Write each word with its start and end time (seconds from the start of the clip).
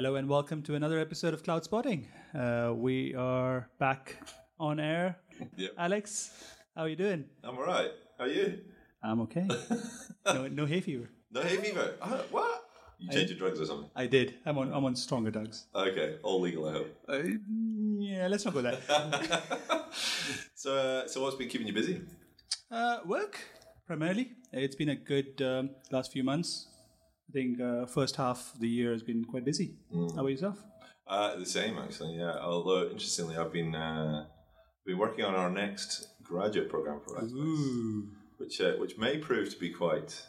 Hello 0.00 0.14
and 0.14 0.30
welcome 0.30 0.62
to 0.62 0.76
another 0.76 0.98
episode 0.98 1.34
of 1.34 1.42
Cloud 1.42 1.62
Spotting. 1.62 2.08
Uh, 2.34 2.72
we 2.74 3.14
are 3.14 3.68
back 3.78 4.16
on 4.58 4.80
air. 4.80 5.18
Yep. 5.58 5.72
Alex, 5.76 6.30
how 6.74 6.84
are 6.84 6.88
you 6.88 6.96
doing? 6.96 7.26
I'm 7.44 7.58
all 7.58 7.66
right. 7.66 7.90
How 8.16 8.24
are 8.24 8.28
you? 8.28 8.60
I'm 9.02 9.20
okay. 9.20 9.46
no, 10.24 10.48
no 10.48 10.64
hay 10.64 10.80
fever. 10.80 11.10
No 11.30 11.42
hay 11.42 11.58
fever. 11.58 11.96
Uh, 12.00 12.16
what? 12.30 12.64
You 12.98 13.10
changed 13.12 13.32
your 13.32 13.40
drugs 13.40 13.60
or 13.60 13.66
something? 13.66 13.90
I 13.94 14.06
did. 14.06 14.36
I'm 14.46 14.56
on. 14.56 14.72
I'm 14.72 14.86
on 14.86 14.96
stronger 14.96 15.30
drugs. 15.30 15.66
Okay, 15.74 16.16
all 16.22 16.40
legal, 16.40 16.66
I 16.66 16.72
hope. 16.72 16.96
Uh, 17.06 17.18
yeah, 17.98 18.26
let's 18.26 18.46
not 18.46 18.54
go 18.54 18.62
there. 18.62 18.78
So, 20.54 20.76
uh, 20.76 21.08
so 21.08 21.20
what's 21.20 21.36
been 21.36 21.48
keeping 21.48 21.66
you 21.66 21.74
busy? 21.74 22.00
Uh, 22.70 23.00
work 23.04 23.38
primarily. 23.86 24.32
It's 24.50 24.76
been 24.76 24.88
a 24.88 24.96
good 24.96 25.42
um, 25.42 25.70
last 25.90 26.10
few 26.10 26.24
months. 26.24 26.69
I 27.30 27.32
think 27.32 27.60
uh, 27.60 27.86
first 27.86 28.16
half 28.16 28.54
of 28.54 28.60
the 28.60 28.68
year 28.68 28.90
has 28.90 29.04
been 29.04 29.24
quite 29.24 29.44
busy. 29.44 29.76
How 29.94 30.06
about 30.20 30.26
yourself? 30.26 30.58
Uh, 31.06 31.36
the 31.36 31.46
same, 31.46 31.78
actually. 31.78 32.16
Yeah. 32.16 32.36
Although 32.40 32.90
interestingly, 32.90 33.36
I've 33.36 33.52
been 33.52 33.72
uh, 33.74 34.26
been 34.84 34.98
working 34.98 35.24
on 35.24 35.34
our 35.36 35.48
next 35.50 36.08
graduate 36.24 36.68
program 36.68 37.00
for 37.06 37.18
us, 37.18 37.30
which 38.38 38.60
uh, 38.60 38.72
which 38.80 38.98
may 38.98 39.18
prove 39.18 39.48
to 39.50 39.58
be 39.60 39.70
quite 39.70 40.20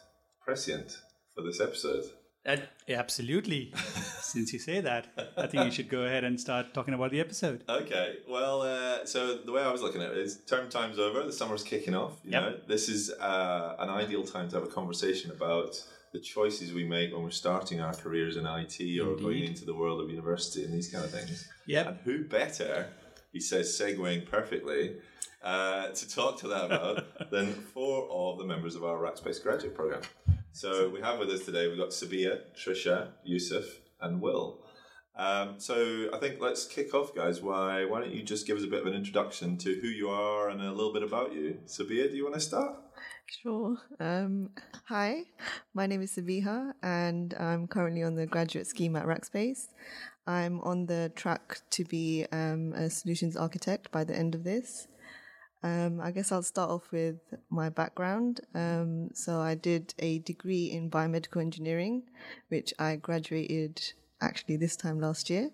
prescient 0.44 0.98
for 1.34 1.42
this 1.42 1.60
episode. 1.60 2.04
Uh, 2.46 2.56
absolutely. 2.88 3.72
Since 4.20 4.52
you 4.52 4.60
say 4.60 4.80
that, 4.80 5.08
I 5.36 5.46
think 5.48 5.64
you 5.64 5.70
should 5.72 5.88
go 5.88 6.02
ahead 6.02 6.22
and 6.22 6.40
start 6.40 6.72
talking 6.72 6.94
about 6.94 7.10
the 7.10 7.20
episode. 7.20 7.64
Okay, 7.68 8.16
well, 8.28 8.62
uh, 8.62 9.04
so 9.06 9.38
the 9.38 9.50
way 9.52 9.62
I 9.62 9.70
was 9.72 9.82
looking 9.82 10.02
at 10.02 10.10
it 10.12 10.18
is 10.18 10.40
term 10.46 10.68
time's 10.70 10.98
over, 11.00 11.24
the 11.24 11.32
summer's 11.32 11.62
kicking 11.64 11.94
off. 11.96 12.18
You 12.24 12.32
Yep. 12.32 12.42
know, 12.42 12.56
this 12.68 12.88
is 12.88 13.10
uh, 13.10 13.76
an 13.80 13.88
ideal 13.90 14.22
time 14.24 14.48
to 14.50 14.54
have 14.56 14.64
a 14.64 14.72
conversation 14.80 15.30
about 15.32 15.80
the 16.12 16.20
choices 16.20 16.72
we 16.72 16.84
make 16.84 17.12
when 17.12 17.22
we're 17.22 17.30
starting 17.30 17.80
our 17.80 17.94
careers 17.94 18.36
in 18.36 18.46
IT 18.46 19.00
or 19.00 19.16
going 19.16 19.44
into 19.44 19.64
the 19.64 19.74
world 19.74 20.00
of 20.00 20.10
university 20.10 20.64
and 20.64 20.72
these 20.72 20.88
kind 20.88 21.04
of 21.04 21.10
things. 21.10 21.48
Yep. 21.66 21.86
And 21.86 21.96
who 22.04 22.24
better, 22.24 22.88
he 23.32 23.40
says, 23.40 23.68
segueing 23.68 24.28
perfectly, 24.28 24.96
uh, 25.42 25.88
to 25.88 26.08
talk 26.08 26.38
to 26.40 26.48
that 26.48 26.66
about 26.66 27.30
than 27.30 27.52
four 27.52 28.08
of 28.10 28.38
the 28.38 28.44
members 28.44 28.74
of 28.74 28.84
our 28.84 28.98
Rackspace 28.98 29.42
graduate 29.42 29.74
program. 29.74 30.02
So 30.52 30.90
we 30.90 31.00
have 31.00 31.18
with 31.18 31.30
us 31.30 31.46
today, 31.46 31.66
we've 31.68 31.78
got 31.78 31.90
Sabia, 31.90 32.40
Trisha, 32.54 33.08
Yusuf, 33.24 33.64
and 34.00 34.20
Will. 34.20 34.58
Um, 35.16 35.54
so 35.58 36.10
I 36.12 36.18
think 36.18 36.40
let's 36.40 36.66
kick 36.66 36.94
off, 36.94 37.14
guys. 37.14 37.42
Why 37.42 37.84
why 37.84 38.00
don't 38.00 38.12
you 38.12 38.22
just 38.22 38.46
give 38.46 38.56
us 38.56 38.64
a 38.64 38.66
bit 38.66 38.80
of 38.80 38.86
an 38.86 38.94
introduction 38.94 39.58
to 39.58 39.74
who 39.80 39.88
you 39.88 40.08
are 40.08 40.48
and 40.48 40.60
a 40.62 40.72
little 40.72 40.92
bit 40.92 41.02
about 41.02 41.34
you? 41.34 41.58
Sabia, 41.66 42.10
do 42.10 42.16
you 42.16 42.24
want 42.24 42.34
to 42.34 42.40
start? 42.40 42.76
Sure. 43.40 43.78
Um, 43.98 44.50
hi, 44.84 45.22
my 45.72 45.86
name 45.86 46.02
is 46.02 46.14
Sabiha, 46.14 46.74
and 46.82 47.32
I'm 47.40 47.66
currently 47.66 48.02
on 48.02 48.14
the 48.14 48.26
graduate 48.26 48.66
scheme 48.66 48.94
at 48.94 49.06
Rackspace. 49.06 49.68
I'm 50.26 50.60
on 50.60 50.84
the 50.84 51.10
track 51.16 51.60
to 51.70 51.84
be 51.84 52.26
um, 52.30 52.74
a 52.74 52.90
solutions 52.90 53.34
architect 53.34 53.90
by 53.90 54.04
the 54.04 54.14
end 54.14 54.34
of 54.34 54.44
this. 54.44 54.86
Um, 55.62 55.98
I 56.02 56.10
guess 56.10 56.30
I'll 56.30 56.42
start 56.42 56.70
off 56.70 56.92
with 56.92 57.20
my 57.48 57.70
background. 57.70 58.42
Um, 58.54 59.08
so 59.14 59.40
I 59.40 59.54
did 59.54 59.94
a 59.98 60.18
degree 60.18 60.70
in 60.70 60.90
biomedical 60.90 61.40
engineering, 61.40 62.02
which 62.50 62.74
I 62.78 62.96
graduated 62.96 63.80
actually 64.20 64.58
this 64.58 64.76
time 64.76 65.00
last 65.00 65.30
year. 65.30 65.50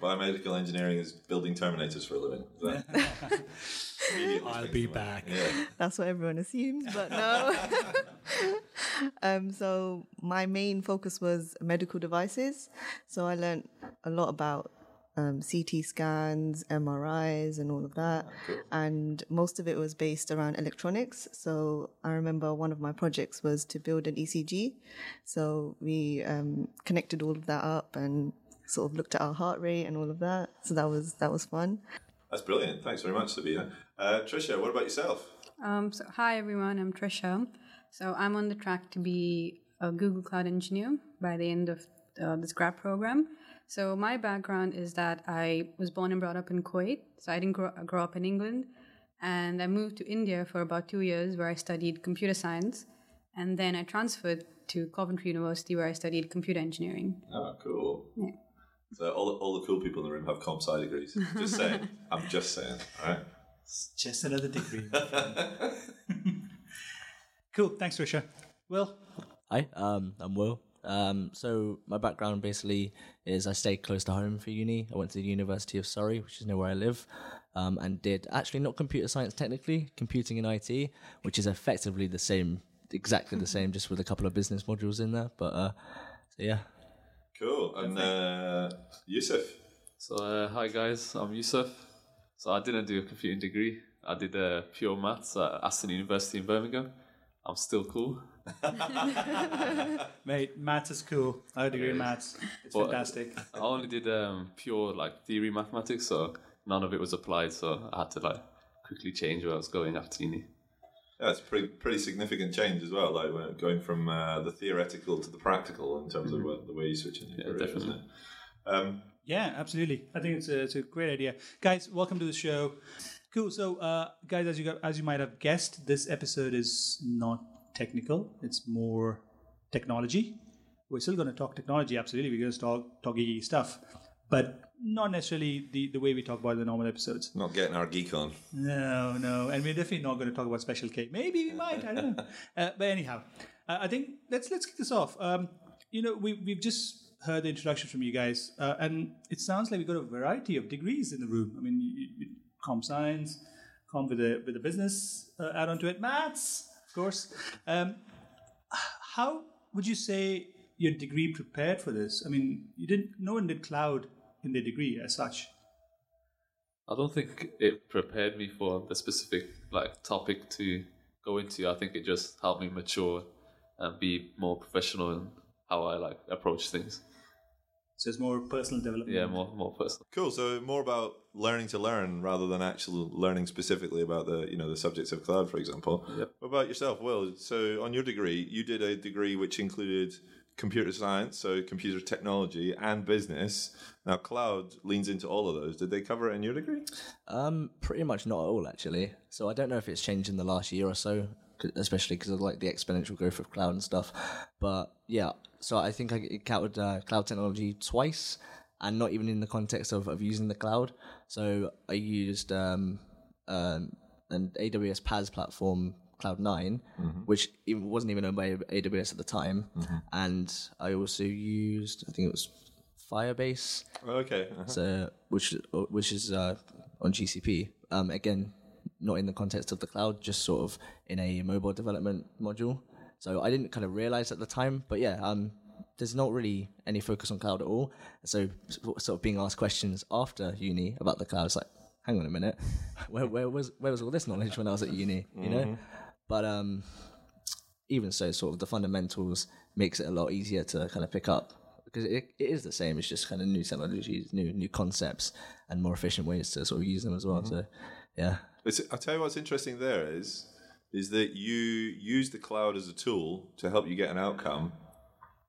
Biomedical 0.00 0.58
engineering 0.58 0.98
is 0.98 1.12
building 1.12 1.54
terminators 1.54 2.06
for 2.06 2.14
a 2.14 2.18
living. 2.18 2.44
Is 2.60 2.62
that 2.62 3.44
immediately 4.14 4.50
I'll 4.50 4.68
be 4.68 4.86
back. 4.86 5.24
Yeah. 5.28 5.66
That's 5.78 5.98
what 5.98 6.08
everyone 6.08 6.38
assumes, 6.38 6.92
but 6.94 7.10
no. 7.10 7.54
um, 9.22 9.50
so 9.50 10.06
my 10.20 10.46
main 10.46 10.82
focus 10.82 11.20
was 11.20 11.56
medical 11.60 12.00
devices. 12.00 12.68
So 13.06 13.26
I 13.26 13.34
learned 13.34 13.68
a 14.04 14.10
lot 14.10 14.28
about 14.28 14.72
um, 15.16 15.40
CT 15.42 15.84
scans, 15.84 16.64
MRIs, 16.70 17.58
and 17.58 17.70
all 17.70 17.84
of 17.84 17.94
that. 17.94 18.26
And 18.70 19.22
most 19.28 19.60
of 19.60 19.68
it 19.68 19.76
was 19.76 19.94
based 19.94 20.30
around 20.30 20.56
electronics. 20.56 21.28
So 21.32 21.90
I 22.02 22.10
remember 22.10 22.54
one 22.54 22.72
of 22.72 22.80
my 22.80 22.92
projects 22.92 23.42
was 23.42 23.64
to 23.66 23.78
build 23.78 24.06
an 24.06 24.14
ECG. 24.14 24.74
So 25.24 25.76
we 25.80 26.22
um, 26.24 26.68
connected 26.84 27.22
all 27.22 27.32
of 27.32 27.46
that 27.46 27.62
up 27.62 27.96
and 27.96 28.32
sort 28.72 28.90
of 28.90 28.96
looked 28.96 29.14
at 29.14 29.20
our 29.20 29.34
heart 29.34 29.60
rate 29.60 29.84
and 29.86 29.96
all 29.96 30.10
of 30.10 30.18
that. 30.20 30.50
So 30.64 30.74
that 30.74 30.88
was 30.88 31.14
that 31.14 31.30
was 31.30 31.44
fun. 31.44 31.78
That's 32.30 32.42
brilliant. 32.42 32.82
Thanks 32.82 33.02
very 33.02 33.14
much, 33.14 33.28
Sabia. 33.36 33.70
Uh, 33.98 34.20
Trisha, 34.20 34.58
what 34.58 34.70
about 34.70 34.84
yourself? 34.84 35.28
Um, 35.62 35.92
so, 35.92 36.04
hi 36.16 36.38
everyone, 36.38 36.78
I'm 36.78 36.92
Trisha. 36.92 37.46
So, 37.90 38.14
I'm 38.16 38.36
on 38.36 38.48
the 38.48 38.54
track 38.54 38.90
to 38.92 38.98
be 38.98 39.60
a 39.82 39.92
Google 39.92 40.22
Cloud 40.22 40.46
engineer 40.46 40.96
by 41.20 41.36
the 41.36 41.50
end 41.50 41.68
of 41.68 41.86
uh, 42.22 42.36
this 42.36 42.54
grad 42.54 42.78
program. 42.78 43.28
So, 43.68 43.94
my 43.94 44.16
background 44.16 44.74
is 44.74 44.94
that 44.94 45.22
I 45.28 45.68
was 45.78 45.90
born 45.90 46.10
and 46.10 46.20
brought 46.22 46.36
up 46.36 46.50
in 46.50 46.62
Kuwait. 46.62 47.00
So, 47.20 47.32
I 47.32 47.38
didn't 47.38 47.52
grow, 47.52 47.70
grow 47.84 48.02
up 48.02 48.16
in 48.16 48.24
England. 48.24 48.64
And 49.20 49.62
I 49.62 49.66
moved 49.66 49.98
to 49.98 50.10
India 50.10 50.44
for 50.50 50.62
about 50.62 50.88
two 50.88 51.00
years 51.00 51.36
where 51.36 51.48
I 51.48 51.54
studied 51.54 52.02
computer 52.02 52.34
science. 52.34 52.86
And 53.36 53.58
then 53.58 53.76
I 53.76 53.82
transferred 53.82 54.44
to 54.68 54.86
Coventry 54.86 55.28
University 55.28 55.76
where 55.76 55.86
I 55.86 55.92
studied 55.92 56.30
computer 56.30 56.60
engineering. 56.60 57.20
Oh, 57.32 57.54
cool. 57.62 58.06
Yeah. 58.16 58.30
So 58.94 59.10
all 59.10 59.26
the, 59.26 59.32
all 59.32 59.60
the 59.60 59.66
cool 59.66 59.80
people 59.80 60.02
in 60.02 60.08
the 60.08 60.14
room 60.14 60.26
have 60.26 60.40
comp 60.40 60.62
sci 60.62 60.80
degrees. 60.80 61.16
Just 61.36 61.56
saying. 61.56 61.88
I'm 62.12 62.28
just 62.28 62.54
saying. 62.54 62.78
All 63.02 63.08
right. 63.10 63.20
It's 63.62 63.92
Just 63.96 64.24
another 64.24 64.48
degree. 64.48 64.88
cool. 67.54 67.70
Thanks, 67.78 67.96
Trisha. 67.96 68.22
Will, 68.68 68.96
Hi, 69.52 69.68
um, 69.74 70.14
I'm 70.18 70.34
Will. 70.34 70.62
Um, 70.82 71.30
so 71.34 71.80
my 71.86 71.98
background 71.98 72.40
basically 72.40 72.94
is 73.26 73.46
I 73.46 73.52
stayed 73.52 73.82
close 73.82 74.02
to 74.04 74.12
home 74.12 74.38
for 74.38 74.48
uni. 74.48 74.88
I 74.90 74.96
went 74.96 75.10
to 75.10 75.18
the 75.18 75.24
University 75.24 75.76
of 75.76 75.86
Surrey, 75.86 76.20
which 76.20 76.40
is 76.40 76.46
near 76.46 76.56
where 76.56 76.70
I 76.70 76.72
live, 76.72 77.06
um, 77.54 77.76
and 77.82 78.00
did 78.00 78.26
actually 78.32 78.60
not 78.60 78.76
computer 78.76 79.08
science 79.08 79.34
technically, 79.34 79.90
computing 79.94 80.38
and 80.38 80.46
IT, 80.46 80.90
which 81.20 81.38
is 81.38 81.46
effectively 81.46 82.06
the 82.06 82.18
same, 82.18 82.62
exactly 82.92 83.38
the 83.38 83.46
same, 83.46 83.72
just 83.72 83.90
with 83.90 84.00
a 84.00 84.04
couple 84.04 84.26
of 84.26 84.32
business 84.32 84.62
modules 84.62 85.00
in 85.00 85.12
there. 85.12 85.30
But 85.36 85.52
uh, 85.52 85.72
so 86.30 86.42
yeah, 86.42 86.58
Cool. 87.38 87.74
And 87.76 87.98
uh, 87.98 88.70
Yusuf. 89.06 89.42
So, 89.98 90.16
uh, 90.16 90.48
hi 90.48 90.68
guys, 90.68 91.14
I'm 91.14 91.32
Yusuf. 91.32 91.68
So, 92.36 92.52
I 92.52 92.60
didn't 92.60 92.86
do 92.86 92.98
a 92.98 93.02
computing 93.02 93.38
degree. 93.38 93.78
I 94.06 94.14
did 94.14 94.34
uh, 94.34 94.62
pure 94.72 94.96
maths 94.96 95.36
at 95.36 95.60
Aston 95.62 95.90
University 95.90 96.38
in 96.38 96.46
Birmingham. 96.46 96.92
I'm 97.46 97.56
still 97.56 97.84
cool. 97.84 98.20
mate, 100.24 100.58
maths 100.58 100.90
is 100.90 101.02
cool. 101.02 101.44
I 101.54 101.64
had 101.64 101.74
a 101.74 101.76
degree 101.76 101.90
in 101.90 101.98
maths. 101.98 102.36
It's 102.64 102.74
Well, 102.74 102.86
fantastic. 102.86 103.36
I 103.54 103.58
only 103.58 103.86
did 103.86 104.08
um, 104.08 104.50
pure 104.56 104.94
like 104.94 105.24
theory 105.24 105.50
mathematics, 105.50 106.06
so 106.08 106.34
none 106.66 106.82
of 106.82 106.92
it 106.92 107.00
was 107.00 107.12
applied. 107.12 107.52
So, 107.52 107.88
I 107.92 108.00
had 108.00 108.10
to 108.12 108.20
like 108.20 108.42
quickly 108.84 109.12
change 109.12 109.44
where 109.44 109.54
I 109.54 109.56
was 109.56 109.68
going 109.68 109.96
after 109.96 110.24
uni. 110.24 110.44
Yeah, 111.22 111.30
it's 111.30 111.40
pretty 111.40 111.68
pretty 111.68 111.98
significant 111.98 112.52
change 112.52 112.82
as 112.82 112.90
well. 112.90 113.12
Like 113.12 113.58
going 113.58 113.80
from 113.80 114.08
uh, 114.08 114.40
the 114.40 114.50
theoretical 114.50 115.20
to 115.20 115.30
the 115.30 115.38
practical 115.38 116.02
in 116.02 116.10
terms 116.10 116.32
of 116.32 116.40
the 116.66 116.72
way 116.72 116.86
you 116.86 116.96
switch 116.96 117.22
in 117.22 117.28
your 117.28 117.38
Yeah, 117.38 117.44
career, 117.44 117.58
definitely. 117.58 117.88
isn't 117.90 118.00
it? 118.00 118.74
Um, 118.74 119.02
Yeah, 119.24 119.54
absolutely. 119.56 120.08
I 120.16 120.20
think 120.20 120.36
it's 120.38 120.48
a, 120.48 120.60
it's 120.62 120.74
a 120.74 120.82
great 120.82 121.10
idea, 121.12 121.36
guys. 121.60 121.88
Welcome 121.88 122.18
to 122.18 122.24
the 122.24 122.32
show. 122.32 122.72
Cool. 123.32 123.50
So, 123.52 123.76
uh, 123.76 124.08
guys, 124.26 124.46
as 124.48 124.58
you 124.58 124.64
got, 124.64 124.78
as 124.82 124.98
you 124.98 125.04
might 125.04 125.20
have 125.20 125.38
guessed, 125.38 125.86
this 125.86 126.10
episode 126.10 126.54
is 126.54 127.00
not 127.04 127.40
technical. 127.74 128.36
It's 128.42 128.66
more 128.66 129.20
technology. 129.70 130.34
We're 130.90 131.00
still 131.00 131.14
going 131.16 131.28
to 131.28 131.34
talk 131.34 131.54
technology. 131.54 131.96
Absolutely, 131.96 132.30
we're 132.32 132.40
going 132.40 132.52
to 132.52 132.58
talk 132.58 133.02
talk 133.04 133.16
geeky 133.16 133.42
stuff, 133.44 133.78
but 134.28 134.60
not 134.82 135.10
necessarily 135.12 135.68
the, 135.72 135.90
the 135.92 136.00
way 136.00 136.12
we 136.12 136.22
talk 136.22 136.40
about 136.40 136.56
the 136.56 136.64
normal 136.64 136.86
episodes. 136.86 137.30
not 137.34 137.54
getting 137.54 137.76
our 137.76 137.86
geek 137.86 138.12
on. 138.12 138.32
No, 138.52 139.12
no, 139.12 139.48
and 139.50 139.62
we're 139.62 139.74
definitely 139.74 140.02
not 140.02 140.14
going 140.14 140.28
to 140.28 140.34
talk 140.34 140.46
about 140.46 140.60
Special 140.60 140.88
K. 140.88 141.08
Maybe 141.12 141.46
we 141.46 141.52
might. 141.52 141.84
I 141.84 141.94
don't 141.94 142.16
know. 142.16 142.24
Uh, 142.56 142.70
but 142.76 142.88
anyhow, 142.88 143.22
uh, 143.68 143.78
I 143.80 143.88
think 143.88 144.08
let's 144.30 144.50
let's 144.50 144.66
kick 144.66 144.76
this 144.76 144.92
off. 144.92 145.16
Um, 145.20 145.48
you 145.90 146.02
know, 146.02 146.14
we 146.14 146.34
we've 146.44 146.60
just 146.60 147.12
heard 147.24 147.44
the 147.44 147.48
introduction 147.48 147.88
from 147.88 148.02
you 148.02 148.12
guys, 148.12 148.52
uh, 148.58 148.74
and 148.78 149.12
it 149.30 149.40
sounds 149.40 149.70
like 149.70 149.78
we've 149.78 149.86
got 149.86 149.96
a 149.96 150.02
variety 150.02 150.56
of 150.56 150.68
degrees 150.68 151.12
in 151.12 151.20
the 151.20 151.26
room. 151.26 151.54
I 151.56 151.60
mean, 151.60 151.80
you, 151.80 152.08
you, 152.18 152.26
comp 152.62 152.84
science, 152.84 153.42
comp 153.90 154.10
with 154.10 154.20
a 154.20 154.42
with 154.44 154.56
a 154.56 154.60
business 154.60 155.30
uh, 155.38 155.52
add 155.54 155.68
on 155.68 155.78
to 155.78 155.86
it, 155.88 156.00
maths, 156.00 156.68
of 156.88 156.94
course. 156.94 157.32
Um, 157.66 157.96
how 159.14 159.42
would 159.72 159.86
you 159.86 159.94
say 159.94 160.48
your 160.76 160.92
degree 160.92 161.32
prepared 161.32 161.80
for 161.80 161.92
this? 161.92 162.24
I 162.26 162.28
mean, 162.28 162.66
you 162.76 162.86
didn't. 162.86 163.12
No 163.18 163.34
one 163.34 163.46
did 163.46 163.62
cloud 163.62 164.06
in 164.44 164.52
their 164.52 164.62
degree 164.62 165.00
as 165.04 165.14
such. 165.14 165.46
I 166.88 166.96
don't 166.96 167.12
think 167.12 167.50
it 167.60 167.88
prepared 167.88 168.36
me 168.36 168.48
for 168.48 168.84
the 168.88 168.94
specific 168.94 169.50
like 169.70 170.02
topic 170.02 170.50
to 170.50 170.84
go 171.24 171.38
into. 171.38 171.68
I 171.68 171.74
think 171.74 171.94
it 171.94 172.04
just 172.04 172.38
helped 172.40 172.60
me 172.60 172.68
mature 172.68 173.22
and 173.78 173.98
be 173.98 174.32
more 174.36 174.56
professional 174.56 175.12
in 175.12 175.28
how 175.68 175.84
I 175.84 175.96
like 175.96 176.18
approach 176.28 176.70
things. 176.70 177.00
So 177.96 178.10
it's 178.10 178.18
more 178.18 178.40
personal 178.40 178.82
development. 178.82 179.16
Yeah, 179.16 179.26
more 179.26 179.54
more 179.54 179.72
personal. 179.74 180.06
Cool. 180.12 180.32
So 180.32 180.60
more 180.60 180.82
about 180.82 181.12
learning 181.34 181.68
to 181.68 181.78
learn 181.78 182.20
rather 182.20 182.48
than 182.48 182.60
actually 182.60 183.08
learning 183.12 183.46
specifically 183.46 184.02
about 184.02 184.26
the 184.26 184.46
you 184.50 184.56
know 184.56 184.68
the 184.68 184.76
subjects 184.76 185.12
of 185.12 185.22
cloud, 185.22 185.48
for 185.48 185.58
example. 185.58 186.04
Yep. 186.18 186.32
What 186.40 186.48
about 186.48 186.68
yourself, 186.68 187.00
Will? 187.00 187.36
So 187.36 187.82
on 187.82 187.92
your 187.94 188.02
degree, 188.02 188.46
you 188.50 188.64
did 188.64 188.82
a 188.82 188.96
degree 188.96 189.36
which 189.36 189.60
included 189.60 190.14
computer 190.56 190.92
science, 190.92 191.38
so 191.38 191.62
computer 191.62 192.00
technology 192.00 192.74
and 192.80 193.04
business. 193.04 193.70
Now, 194.06 194.16
cloud 194.16 194.74
leans 194.84 195.08
into 195.08 195.28
all 195.28 195.48
of 195.48 195.54
those. 195.54 195.76
Did 195.76 195.90
they 195.90 196.00
cover 196.00 196.30
it 196.30 196.34
in 196.34 196.42
your 196.42 196.54
degree? 196.54 196.82
Um, 197.28 197.70
pretty 197.80 198.04
much 198.04 198.26
not 198.26 198.40
at 198.40 198.48
all, 198.48 198.68
actually. 198.68 199.12
So 199.28 199.48
I 199.48 199.54
don't 199.54 199.68
know 199.68 199.76
if 199.76 199.88
it's 199.88 200.02
changed 200.02 200.28
in 200.28 200.36
the 200.36 200.44
last 200.44 200.72
year 200.72 200.86
or 200.86 200.94
so, 200.94 201.28
especially 201.76 202.16
because 202.16 202.30
of 202.30 202.40
like 202.40 202.60
the 202.60 202.72
exponential 202.72 203.16
growth 203.16 203.38
of 203.38 203.50
cloud 203.50 203.70
and 203.70 203.82
stuff. 203.82 204.12
But 204.60 204.92
yeah, 205.06 205.32
so 205.60 205.78
I 205.78 205.92
think 205.92 206.12
I 206.12 206.16
encountered 206.30 206.78
uh, 206.78 207.00
cloud 207.06 207.26
technology 207.26 207.74
twice, 207.74 208.38
and 208.80 208.98
not 208.98 209.12
even 209.12 209.28
in 209.28 209.40
the 209.40 209.46
context 209.46 209.92
of, 209.92 210.08
of 210.08 210.20
using 210.20 210.48
the 210.48 210.54
cloud. 210.54 210.92
So 211.28 211.70
I 211.88 211.94
used 211.94 212.50
um, 212.50 212.98
um, 213.46 213.92
an 214.30 214.52
AWS 214.60 215.02
PaaS 215.02 215.30
platform, 215.30 215.94
Cloud 216.22 216.38
9 216.40 216.80
which 217.30 217.42
wasn't 217.68 218.10
even 218.12 218.24
owned 218.24 218.36
by 218.42 218.48
AWS 218.78 219.10
at 219.14 219.18
the 219.22 219.24
time, 219.38 219.58
and 220.12 220.48
I 220.86 220.94
also 221.00 221.24
used 221.24 221.98
I 222.08 222.12
think 222.12 222.24
it 222.28 222.34
was 222.38 222.48
Firebase 223.10 223.84
Okay. 224.08 224.48
uh-huh. 224.50 224.66
so 224.66 225.10
which 225.28 225.54
which 225.96 226.12
is 226.12 226.32
uh, 226.32 226.54
on 227.04 227.12
GCP. 227.12 227.68
Um, 227.90 228.10
again, 228.10 228.52
not 229.00 229.16
in 229.20 229.26
the 229.26 229.32
context 229.42 229.72
of 229.72 229.78
the 229.80 229.86
cloud, 229.86 230.20
just 230.22 230.40
sort 230.50 230.62
of 230.62 230.78
in 231.08 231.18
a 231.18 231.42
mobile 231.42 231.72
development 231.74 232.24
module. 232.40 232.80
So 233.18 233.42
I 233.42 233.50
didn't 233.50 233.70
kind 233.74 233.84
of 233.84 233.94
realize 233.94 234.32
at 234.32 234.38
the 234.38 234.46
time, 234.46 234.74
but 234.88 234.98
yeah, 235.06 235.16
um, 235.22 235.50
there's 235.98 236.14
not 236.14 236.32
really 236.32 236.70
any 236.86 237.00
focus 237.00 237.30
on 237.30 237.38
cloud 237.38 237.60
at 237.60 237.68
all. 237.68 237.92
So 238.24 238.48
sort 238.68 239.08
of 239.08 239.22
being 239.22 239.38
asked 239.38 239.58
questions 239.58 240.04
after 240.10 240.54
uni 240.58 240.96
about 241.00 241.18
the 241.18 241.26
cloud, 241.26 241.44
it's 241.46 241.56
like, 241.56 241.66
hang 242.06 242.18
on 242.18 242.26
a 242.26 242.30
minute, 242.30 242.56
where 243.14 243.26
where 243.26 243.48
was 243.50 243.72
where 243.78 243.92
was 243.92 244.00
all 244.02 244.10
this 244.10 244.26
knowledge 244.26 244.56
when 244.58 244.66
I 244.66 244.72
was 244.72 244.82
at 244.82 244.92
uni? 244.92 245.26
You 245.36 245.50
know, 245.50 245.78
but 246.32 246.46
um, 246.46 246.82
even 247.90 248.10
so, 248.10 248.32
sort 248.32 248.54
of 248.54 248.58
the 248.58 248.64
fundamentals 248.66 249.48
makes 249.76 250.00
it 250.00 250.06
a 250.06 250.10
lot 250.10 250.32
easier 250.32 250.64
to 250.64 250.88
kind 250.88 251.04
of 251.04 251.10
pick 251.10 251.28
up 251.28 251.52
because 251.84 252.06
it, 252.06 252.30
it 252.38 252.44
is 252.44 252.62
the 252.62 252.72
same. 252.72 252.98
It's 252.98 253.06
just 253.06 253.28
kind 253.28 253.42
of 253.42 253.48
new 253.48 253.62
technologies, 253.62 254.32
new 254.32 254.50
new 254.54 254.70
concepts, 254.70 255.32
and 255.68 255.82
more 255.82 255.92
efficient 255.92 256.26
ways 256.26 256.50
to 256.52 256.64
sort 256.64 256.80
of 256.80 256.86
use 256.86 257.02
them 257.02 257.14
as 257.14 257.26
well. 257.26 257.44
So, 257.44 257.66
yeah, 258.16 258.36
It's, 258.64 258.80
I'll 258.90 258.96
tell 258.96 259.12
you 259.12 259.20
what's 259.20 259.36
interesting 259.36 259.78
there 259.78 260.10
is 260.10 260.46
is 260.94 261.10
that 261.10 261.36
you 261.36 261.52
use 261.52 262.30
the 262.30 262.38
cloud 262.38 262.78
as 262.78 262.88
a 262.88 262.94
tool 262.94 263.50
to 263.58 263.68
help 263.68 263.86
you 263.86 263.94
get 263.94 264.08
an 264.08 264.16
outcome, 264.16 264.72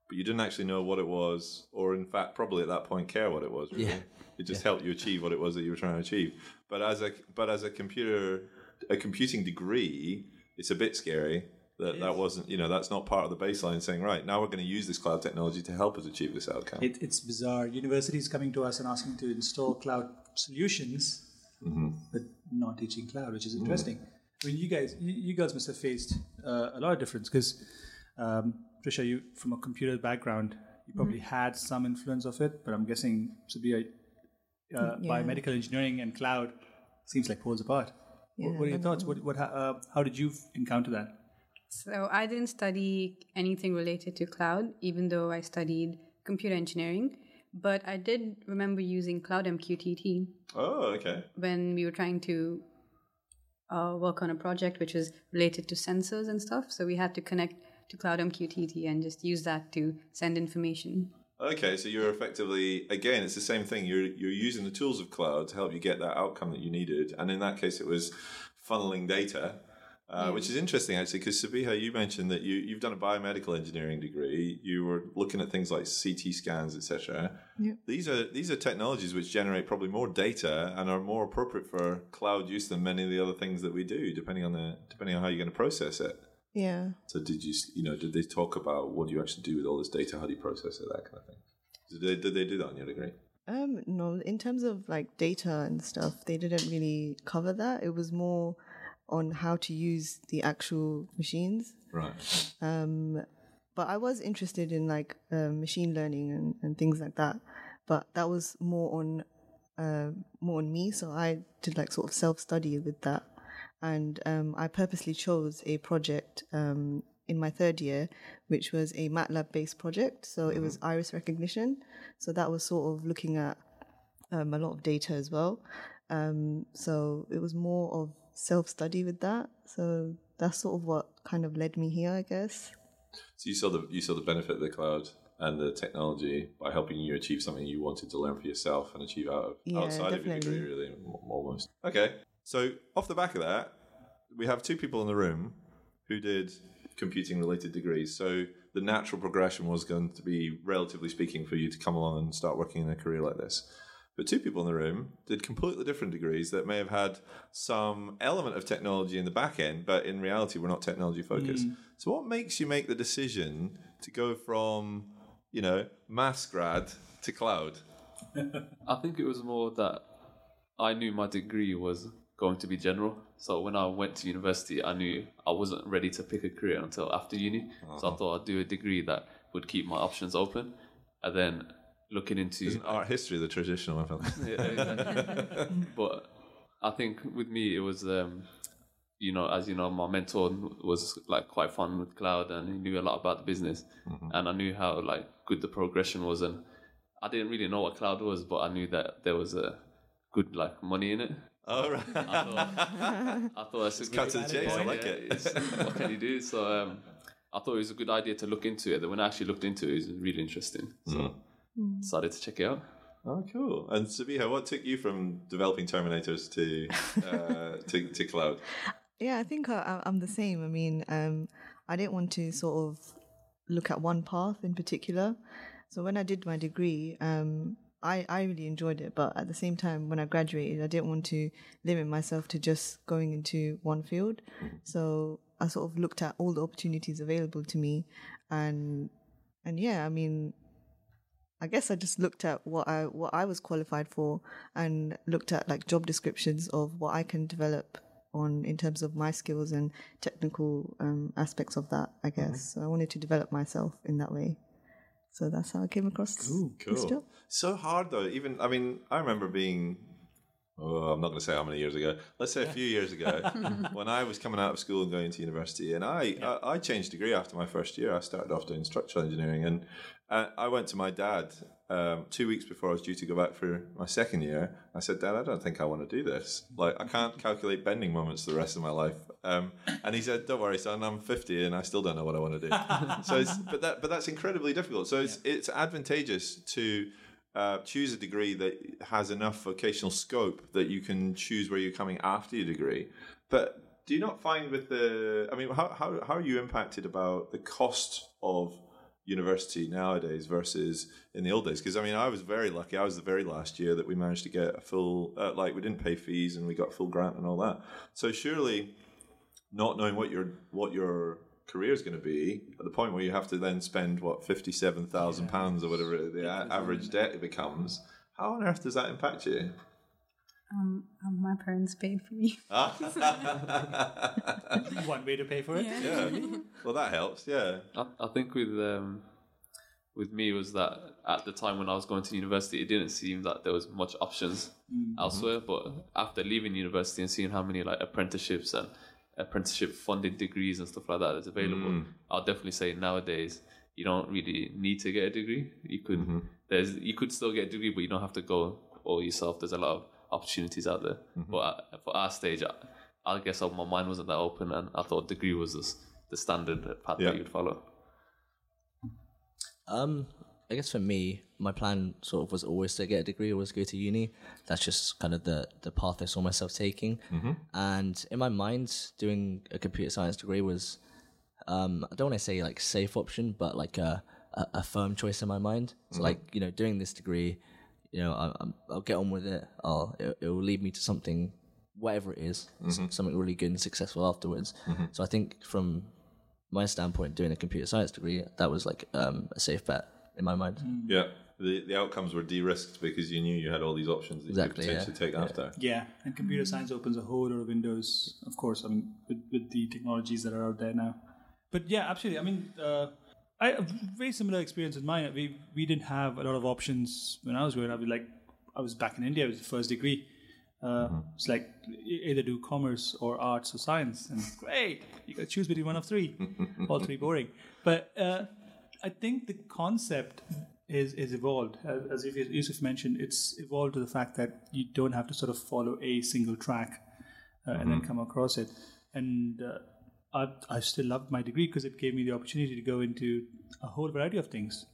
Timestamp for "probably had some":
30.93-31.85